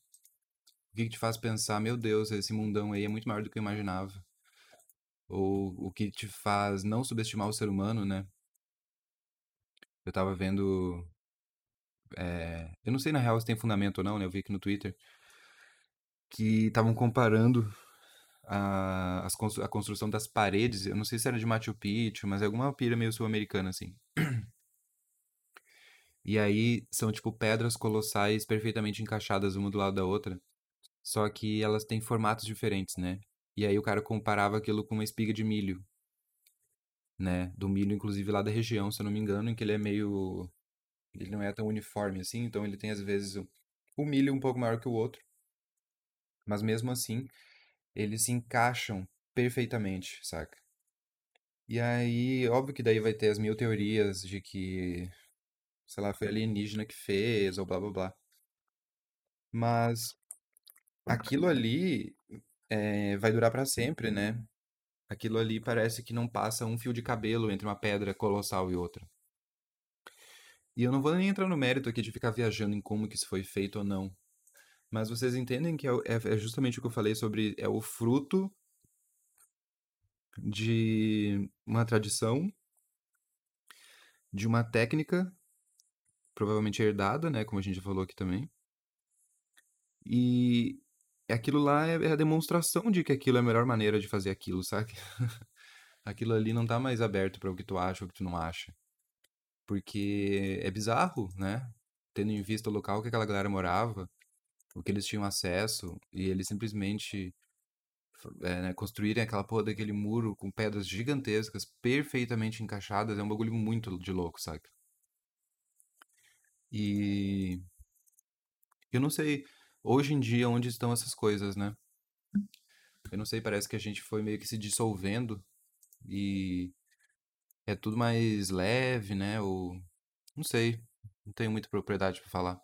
O 0.94 0.96
que 0.96 1.10
te 1.10 1.18
faz 1.18 1.36
pensar, 1.36 1.78
meu 1.78 1.94
Deus, 1.94 2.30
esse 2.30 2.50
mundão 2.54 2.94
aí 2.94 3.04
é 3.04 3.08
muito 3.08 3.28
maior 3.28 3.42
do 3.42 3.50
que 3.50 3.58
eu 3.58 3.62
imaginava. 3.62 4.24
Ou 5.28 5.74
o 5.86 5.92
que 5.92 6.10
te 6.10 6.26
faz 6.26 6.82
não 6.82 7.04
subestimar 7.04 7.46
o 7.48 7.52
ser 7.52 7.68
humano, 7.68 8.04
né? 8.06 8.26
Eu 10.04 10.12
tava 10.12 10.34
vendo... 10.34 11.06
é, 12.16 12.70
Eu 12.84 12.92
não 12.92 12.98
sei 12.98 13.12
na 13.12 13.18
real 13.18 13.38
se 13.40 13.46
tem 13.46 13.56
fundamento 13.56 13.98
ou 13.98 14.04
não, 14.04 14.18
né? 14.18 14.24
Eu 14.24 14.30
vi 14.30 14.40
aqui 14.40 14.52
no 14.52 14.58
Twitter 14.58 14.94
que 16.30 16.66
estavam 16.66 16.94
comparando 16.94 17.68
a, 18.46 19.26
as 19.26 19.34
a 19.62 19.68
construção 19.68 20.10
das 20.10 20.28
paredes, 20.28 20.86
eu 20.86 20.96
não 20.96 21.04
sei 21.04 21.18
se 21.18 21.28
era 21.28 21.38
de 21.38 21.46
Machu 21.46 21.74
Picchu, 21.74 22.26
mas 22.28 22.42
é 22.42 22.46
alguma 22.46 22.74
pira 22.74 22.96
meio 22.96 23.12
sul-americana, 23.12 23.70
assim. 23.70 23.94
E 26.24 26.38
aí 26.38 26.86
são, 26.90 27.12
tipo, 27.12 27.32
pedras 27.32 27.76
colossais 27.76 28.44
perfeitamente 28.46 29.02
encaixadas 29.02 29.56
uma 29.56 29.70
do 29.70 29.78
lado 29.78 29.94
da 29.96 30.04
outra, 30.04 30.40
só 31.04 31.28
que 31.30 31.62
elas 31.62 31.84
têm 31.86 32.00
formatos 32.02 32.46
diferentes, 32.46 32.96
né? 32.98 33.20
E 33.56 33.66
aí 33.66 33.78
o 33.78 33.82
cara 33.82 34.02
comparava 34.02 34.58
aquilo 34.58 34.84
com 34.84 34.96
uma 34.96 35.04
espiga 35.04 35.32
de 35.34 35.44
milho, 35.44 35.84
né? 37.18 37.52
Do 37.56 37.68
milho, 37.68 37.92
inclusive, 37.94 38.30
lá 38.30 38.42
da 38.42 38.50
região, 38.50 38.90
se 38.90 39.00
eu 39.00 39.04
não 39.04 39.10
me 39.12 39.18
engano, 39.20 39.50
em 39.50 39.54
que 39.54 39.64
ele 39.64 39.72
é 39.72 39.78
meio... 39.78 40.50
Ele 41.14 41.30
não 41.30 41.42
é 41.42 41.52
tão 41.52 41.66
uniforme 41.68 42.20
assim, 42.20 42.44
então 42.44 42.64
ele 42.66 42.76
tem, 42.78 42.90
às 42.92 43.00
vezes, 43.00 43.36
o 43.36 43.48
o 43.98 44.06
milho 44.06 44.34
um 44.34 44.40
pouco 44.40 44.58
maior 44.60 44.80
que 44.80 44.88
o 44.88 44.92
outro, 44.92 45.22
mas 46.46 46.62
mesmo 46.62 46.90
assim, 46.90 47.28
eles 47.94 48.24
se 48.24 48.32
encaixam 48.32 49.08
perfeitamente, 49.34 50.20
saca? 50.22 50.58
E 51.68 51.78
aí, 51.80 52.48
óbvio 52.48 52.74
que 52.74 52.82
daí 52.82 53.00
vai 53.00 53.12
ter 53.14 53.28
as 53.30 53.38
mil 53.38 53.54
teorias 53.56 54.22
de 54.22 54.40
que, 54.40 55.10
sei 55.86 56.02
lá, 56.02 56.14
foi 56.14 56.28
alienígena 56.28 56.84
que 56.86 56.94
fez, 56.94 57.58
ou 57.58 57.66
blá 57.66 57.80
blá 57.80 57.90
blá. 57.92 58.14
Mas 59.52 60.14
aquilo 61.06 61.46
ali 61.46 62.14
é, 62.70 63.16
vai 63.18 63.32
durar 63.32 63.50
pra 63.50 63.66
sempre, 63.66 64.10
né? 64.10 64.42
Aquilo 65.08 65.38
ali 65.38 65.60
parece 65.60 66.02
que 66.04 66.14
não 66.14 66.28
passa 66.28 66.66
um 66.66 66.78
fio 66.78 66.92
de 66.92 67.02
cabelo 67.02 67.50
entre 67.52 67.66
uma 67.66 67.76
pedra 67.76 68.14
colossal 68.14 68.70
e 68.72 68.76
outra. 68.76 69.06
E 70.76 70.82
eu 70.82 70.92
não 70.92 71.00
vou 71.02 71.14
nem 71.14 71.28
entrar 71.28 71.48
no 71.48 71.56
mérito 71.56 71.88
aqui 71.88 72.02
de 72.02 72.12
ficar 72.12 72.30
viajando 72.30 72.74
em 72.74 72.80
como 72.80 73.08
que 73.08 73.14
isso 73.16 73.28
foi 73.28 73.42
feito 73.44 73.78
ou 73.78 73.84
não. 73.84 74.14
Mas 74.90 75.10
vocês 75.10 75.34
entendem 75.36 75.76
que 75.76 75.88
é, 75.88 75.92
é 76.06 76.34
é 76.34 76.38
justamente 76.38 76.78
o 76.78 76.82
que 76.82 76.88
eu 76.88 76.92
falei 76.92 77.14
sobre 77.14 77.54
é 77.58 77.68
o 77.68 77.80
fruto 77.82 78.52
de 80.38 81.48
uma 81.66 81.84
tradição, 81.84 82.48
de 84.32 84.46
uma 84.46 84.62
técnica, 84.62 85.32
provavelmente 86.34 86.80
herdada, 86.82 87.28
né? 87.30 87.44
Como 87.44 87.58
a 87.58 87.62
gente 87.62 87.74
já 87.76 87.82
falou 87.82 88.04
aqui 88.04 88.14
também 88.14 88.48
E 90.06 90.78
aquilo 91.32 91.58
lá 91.62 91.86
é 91.88 91.94
é 92.04 92.12
a 92.12 92.16
demonstração 92.16 92.90
de 92.90 93.02
que 93.04 93.12
aquilo 93.12 93.38
é 93.38 93.40
a 93.40 93.42
melhor 93.42 93.64
maneira 93.66 93.98
de 94.00 94.08
fazer 94.08 94.30
aquilo, 94.30 94.62
sabe? 94.64 94.92
Aquilo 96.04 96.34
ali 96.34 96.52
não 96.52 96.66
tá 96.66 96.78
mais 96.78 97.00
aberto 97.00 97.40
para 97.40 97.50
o 97.50 97.56
que 97.56 97.64
tu 97.64 97.78
acha 97.78 98.04
ou 98.04 98.08
o 98.08 98.12
que 98.12 98.18
tu 98.18 98.24
não 98.24 98.36
acha. 98.36 98.74
Porque 99.66 100.60
é 100.62 100.70
bizarro, 100.70 101.28
né? 101.36 101.66
Tendo 102.14 102.32
em 102.32 102.42
vista 102.42 102.70
o 102.70 102.72
local 102.72 103.02
que 103.02 103.08
aquela 103.08 103.26
galera 103.26 103.48
morava, 103.48 104.08
o 104.76 104.82
que 104.82 104.92
eles 104.92 105.06
tinham 105.06 105.24
acesso, 105.24 105.98
e 106.12 106.28
eles 106.28 106.46
simplesmente 106.48 107.34
é, 108.42 108.62
né, 108.62 108.74
construírem 108.74 109.22
aquela 109.22 109.44
porra 109.44 109.64
daquele 109.64 109.92
muro 109.92 110.34
com 110.36 110.50
pedras 110.50 110.86
gigantescas, 110.88 111.64
perfeitamente 111.82 112.62
encaixadas, 112.62 113.18
é 113.18 113.22
um 113.22 113.28
bagulho 113.28 113.52
muito 113.54 113.98
de 113.98 114.12
louco, 114.12 114.40
sabe? 114.40 114.62
E 116.72 117.60
eu 118.92 119.00
não 119.00 119.10
sei 119.10 119.44
hoje 119.84 120.14
em 120.14 120.18
dia 120.20 120.48
onde 120.48 120.68
estão 120.68 120.92
essas 120.92 121.14
coisas, 121.14 121.54
né? 121.54 121.76
Eu 123.12 123.18
não 123.18 123.26
sei, 123.26 123.40
parece 123.40 123.68
que 123.68 123.76
a 123.76 123.78
gente 123.80 124.02
foi 124.02 124.22
meio 124.22 124.38
que 124.38 124.48
se 124.48 124.58
dissolvendo 124.58 125.44
e 126.08 126.72
é 127.66 127.76
tudo 127.76 127.96
mais 127.96 128.50
leve, 128.50 129.14
né? 129.14 129.40
Ou 129.40 129.80
não 130.34 130.42
sei, 130.42 130.82
não 131.24 131.32
tenho 131.32 131.50
muita 131.50 131.68
propriedade 131.68 132.20
pra 132.20 132.30
falar. 132.30 132.60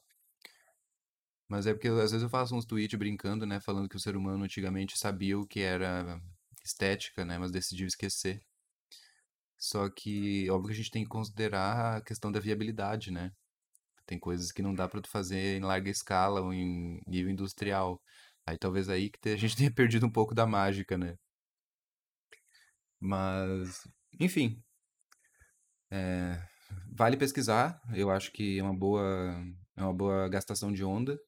Mas 1.49 1.67
é 1.67 1.75
porque 1.75 1.89
às 1.89 2.13
vezes 2.13 2.23
eu 2.23 2.31
faço 2.31 2.55
uns 2.55 2.65
tweets 2.65 2.99
brincando, 2.99 3.45
né? 3.45 3.61
Falando 3.61 3.89
que 3.89 3.97
o 3.97 4.01
ser 4.01 4.17
humano 4.17 4.45
antigamente 4.45 4.97
sabia 4.97 5.39
o 5.39 5.47
que 5.47 5.61
era 5.61 6.21
estética, 6.65 7.25
né? 7.25 7.39
Mas 7.39 7.51
decidiu 7.51 7.87
esquecer. 7.87 8.41
Só 9.59 9.91
que, 9.91 10.49
óbvio 10.51 10.69
que 10.69 10.73
a 10.73 10.77
gente 10.77 10.91
tem 10.91 11.03
que 11.03 11.11
considerar 11.11 11.99
a 11.99 12.01
questão 12.01 12.33
da 12.33 12.41
viabilidade, 12.41 13.11
né? 13.11 13.33
Tem 14.11 14.19
coisas 14.19 14.53
que 14.53 14.61
não 14.63 14.75
dá 14.75 14.89
pra 14.89 15.01
tu 15.01 15.09
fazer 15.09 15.57
em 15.59 15.63
larga 15.63 15.89
escala 15.91 16.43
ou 16.43 16.53
em 16.53 17.01
nível 17.07 17.33
industrial. 17.33 18.03
Aí 18.47 18.59
talvez 18.59 18.89
aí 18.91 19.11
que 19.11 19.31
a 19.31 19.37
gente 19.39 19.57
tenha 19.57 19.73
perdido 19.73 20.07
um 20.07 20.11
pouco 20.13 20.35
da 20.35 20.47
mágica, 20.47 20.99
né? 20.99 21.17
Mas, 22.99 23.87
enfim, 24.19 24.63
vale 26.97 27.17
pesquisar. 27.17 27.81
Eu 27.95 28.11
acho 28.11 28.33
que 28.33 28.59
é 28.59 28.63
uma 28.63 28.75
boa, 28.77 29.03
é 29.77 29.83
uma 29.83 29.93
boa 29.95 30.29
gastação 30.29 30.73
de 30.73 30.85
onda, 30.85 31.19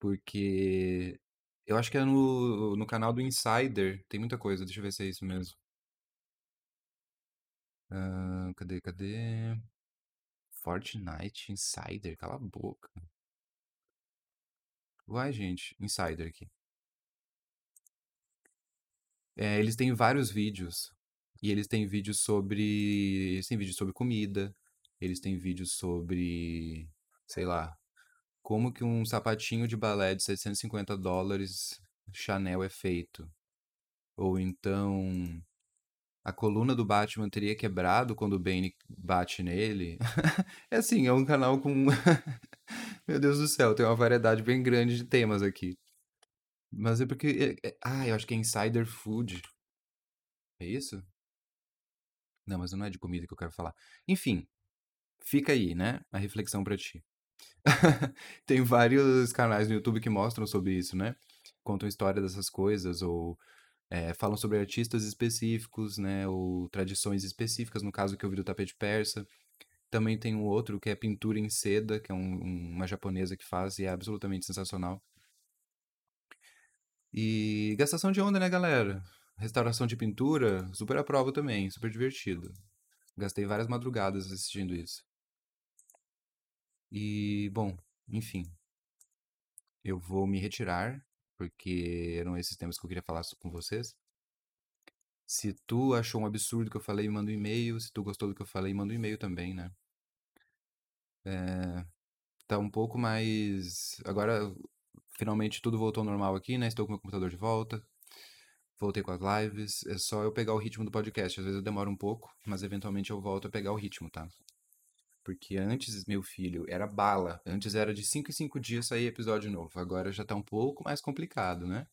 porque 0.00 1.20
Eu 1.66 1.78
acho 1.78 1.90
que 1.92 1.98
é 1.98 2.04
no, 2.04 2.76
no 2.76 2.86
canal 2.86 3.12
do 3.14 3.22
Insider. 3.22 4.04
Tem 4.08 4.20
muita 4.20 4.38
coisa. 4.38 4.64
Deixa 4.66 4.80
eu 4.80 4.84
ver 4.84 4.92
se 4.92 5.04
é 5.04 5.06
isso 5.08 5.24
mesmo. 5.26 5.56
Ah, 7.90 8.52
cadê, 8.56 8.80
cadê? 8.80 9.56
Fortnite 10.66 11.52
Insider. 11.52 12.16
Cala 12.16 12.34
a 12.34 12.38
boca. 12.40 12.90
Uai, 15.06 15.32
gente. 15.32 15.76
Insider 15.78 16.26
aqui. 16.26 16.50
É, 19.36 19.60
eles 19.60 19.76
têm 19.76 19.94
vários 19.94 20.28
vídeos. 20.28 20.92
E 21.40 21.52
eles 21.52 21.68
têm 21.68 21.86
vídeos 21.86 22.18
sobre. 22.18 23.34
Eles 23.34 23.46
têm 23.46 23.56
vídeos 23.56 23.76
sobre 23.76 23.94
comida. 23.94 24.52
Eles 25.00 25.20
têm 25.20 25.38
vídeos 25.38 25.70
sobre. 25.74 26.90
Sei 27.28 27.44
lá. 27.44 27.78
Como 28.42 28.72
que 28.72 28.82
um 28.82 29.04
sapatinho 29.04 29.68
de 29.68 29.76
balé 29.76 30.16
de 30.16 30.24
750 30.24 30.96
dólares 30.96 31.80
Chanel 32.12 32.64
é 32.64 32.68
feito. 32.68 33.30
Ou 34.16 34.36
então. 34.36 35.40
A 36.26 36.32
coluna 36.32 36.74
do 36.74 36.84
Batman 36.84 37.30
teria 37.30 37.54
quebrado 37.56 38.12
quando 38.16 38.32
o 38.32 38.38
Bane 38.40 38.74
bate 38.88 39.44
nele. 39.44 39.96
É 40.70 40.78
assim, 40.78 41.06
é 41.06 41.12
um 41.12 41.24
canal 41.24 41.60
com. 41.60 41.86
Meu 43.06 43.20
Deus 43.20 43.38
do 43.38 43.46
céu, 43.46 43.74
tem 43.76 43.86
uma 43.86 43.94
variedade 43.94 44.42
bem 44.42 44.60
grande 44.62 44.96
de 44.96 45.04
temas 45.04 45.40
aqui. 45.42 45.78
Mas 46.72 47.00
é 47.00 47.06
porque. 47.06 47.56
é- 47.64 47.68
é- 47.68 47.76
Ah, 47.84 48.08
eu 48.08 48.14
acho 48.14 48.26
que 48.26 48.34
é 48.34 48.38
Insider 48.38 48.86
Food. 48.86 49.42
É 50.60 50.66
isso? 50.66 51.02
Não, 52.46 52.58
mas 52.58 52.72
não 52.72 52.84
é 52.84 52.90
de 52.90 52.98
comida 52.98 53.26
que 53.26 53.32
eu 53.32 53.36
quero 53.36 53.52
falar. 53.52 53.74
Enfim, 54.06 54.46
fica 55.22 55.52
aí, 55.52 55.74
né? 55.74 56.00
A 56.12 56.18
reflexão 56.18 56.64
pra 56.64 56.76
ti. 56.76 57.04
Tem 58.46 58.62
vários 58.62 59.32
canais 59.32 59.68
no 59.68 59.74
YouTube 59.74 60.00
que 60.00 60.10
mostram 60.10 60.46
sobre 60.46 60.74
isso, 60.74 60.96
né? 60.96 61.16
Contam 61.64 61.88
história 61.88 62.22
dessas 62.22 62.50
coisas, 62.50 63.02
ou 63.02 63.38
é, 63.90 64.14
falam 64.14 64.36
sobre 64.36 64.58
artistas 64.58 65.04
específicos, 65.04 65.98
né? 65.98 66.26
Ou 66.28 66.68
tradições 66.70 67.24
específicas, 67.24 67.82
no 67.82 67.92
caso 67.92 68.16
que 68.16 68.24
eu 68.24 68.30
vi 68.30 68.36
do 68.36 68.44
tapete 68.44 68.74
persa. 68.76 69.26
Também 69.90 70.18
tem 70.18 70.34
um 70.36 70.44
outro 70.44 70.80
que 70.80 70.90
é 70.90 70.96
pintura 70.96 71.38
em 71.40 71.50
seda, 71.50 72.00
que 72.00 72.12
é 72.12 72.14
um- 72.14 72.18
um- 72.44 72.70
uma 72.72 72.86
japonesa 72.86 73.36
que 73.36 73.44
faz 73.46 73.78
e 73.78 73.84
é 73.84 73.90
absolutamente 73.90 74.46
sensacional. 74.46 75.02
E 77.12 77.74
gastação 77.78 78.12
de 78.12 78.20
onda, 78.20 78.38
né, 78.38 78.48
galera? 78.48 79.02
Restauração 79.38 79.86
de 79.88 79.96
pintura, 79.96 80.68
super 80.72 80.96
aprovo 80.96 81.32
também, 81.32 81.68
super 81.70 81.90
divertido. 81.90 82.52
Gastei 83.16 83.44
várias 83.46 83.68
madrugadas 83.68 84.26
assistindo 84.32 84.74
isso. 84.74 85.04
E, 86.90 87.48
bom, 87.52 87.76
enfim, 88.08 88.44
eu 89.82 89.98
vou 89.98 90.26
me 90.26 90.38
retirar, 90.38 91.02
porque 91.36 92.16
eram 92.18 92.36
esses 92.36 92.56
temas 92.56 92.78
que 92.78 92.84
eu 92.84 92.88
queria 92.88 93.02
falar 93.02 93.22
com 93.38 93.50
vocês. 93.50 93.94
Se 95.26 95.54
tu 95.66 95.94
achou 95.94 96.20
um 96.20 96.26
absurdo 96.26 96.70
que 96.70 96.76
eu 96.76 96.80
falei, 96.80 97.08
manda 97.08 97.30
um 97.30 97.34
e-mail. 97.34 97.80
Se 97.80 97.92
tu 97.92 98.02
gostou 98.02 98.28
do 98.28 98.34
que 98.34 98.42
eu 98.42 98.46
falei, 98.46 98.72
manda 98.72 98.92
um 98.92 98.96
e-mail 98.96 99.18
também, 99.18 99.54
né? 99.54 99.70
Tá 102.46 102.58
um 102.58 102.70
pouco 102.70 102.96
mais. 102.98 104.00
Agora, 104.04 104.54
finalmente 105.18 105.60
tudo 105.60 105.78
voltou 105.78 106.02
ao 106.02 106.06
normal 106.06 106.36
aqui, 106.36 106.56
né? 106.56 106.68
Estou 106.68 106.86
com 106.86 106.92
meu 106.92 107.00
computador 107.00 107.28
de 107.30 107.36
volta. 107.36 107.82
Voltei 108.78 109.02
com 109.02 109.10
as 109.10 109.20
lives. 109.20 109.84
É 109.86 109.98
só 109.98 110.22
eu 110.22 110.32
pegar 110.32 110.54
o 110.54 110.58
ritmo 110.58 110.84
do 110.84 110.90
podcast. 110.90 111.40
Às 111.40 111.44
vezes 111.44 111.58
eu 111.58 111.62
demoro 111.62 111.90
um 111.90 111.96
pouco, 111.96 112.32
mas 112.46 112.62
eventualmente 112.62 113.10
eu 113.10 113.20
volto 113.20 113.48
a 113.48 113.50
pegar 113.50 113.72
o 113.72 113.76
ritmo, 113.76 114.10
tá? 114.10 114.28
Porque 115.26 115.56
antes, 115.56 116.04
meu 116.04 116.22
filho, 116.22 116.64
era 116.68 116.86
bala. 116.86 117.42
Antes 117.44 117.74
era 117.74 117.92
de 117.92 118.04
5 118.04 118.30
em 118.30 118.32
5 118.32 118.60
dias 118.60 118.86
sair 118.86 119.06
episódio 119.06 119.50
novo. 119.50 119.76
Agora 119.80 120.12
já 120.12 120.24
tá 120.24 120.36
um 120.36 120.42
pouco 120.42 120.84
mais 120.84 121.00
complicado, 121.00 121.66
né? 121.66 121.88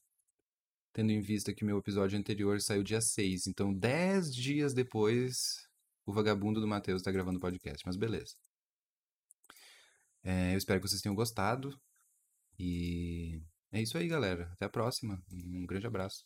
Tendo 0.94 1.12
em 1.12 1.20
vista 1.20 1.52
que 1.52 1.66
meu 1.66 1.80
episódio 1.80 2.18
anterior 2.20 2.62
saiu 2.62 2.84
dia 2.84 3.02
6. 3.02 3.48
Então, 3.48 3.74
10 3.74 4.36
dias 4.36 4.72
depois, 4.76 5.68
o 6.06 6.14
vagabundo 6.14 6.62
do 6.62 6.68
Matheus 6.68 7.02
tá 7.02 7.12
gravando 7.12 7.40
o 7.40 7.42
podcast. 7.42 7.84
Mas 7.88 7.96
beleza. 7.98 8.36
É, 10.24 10.54
eu 10.54 10.58
espero 10.60 10.80
que 10.80 10.88
vocês 10.88 11.02
tenham 11.02 11.16
gostado. 11.16 11.76
E 12.60 13.42
é 13.72 13.82
isso 13.82 13.98
aí, 13.98 14.08
galera. 14.08 14.52
Até 14.54 14.66
a 14.66 14.70
próxima. 14.70 15.20
Um 15.32 15.66
grande 15.66 15.88
abraço. 15.88 16.22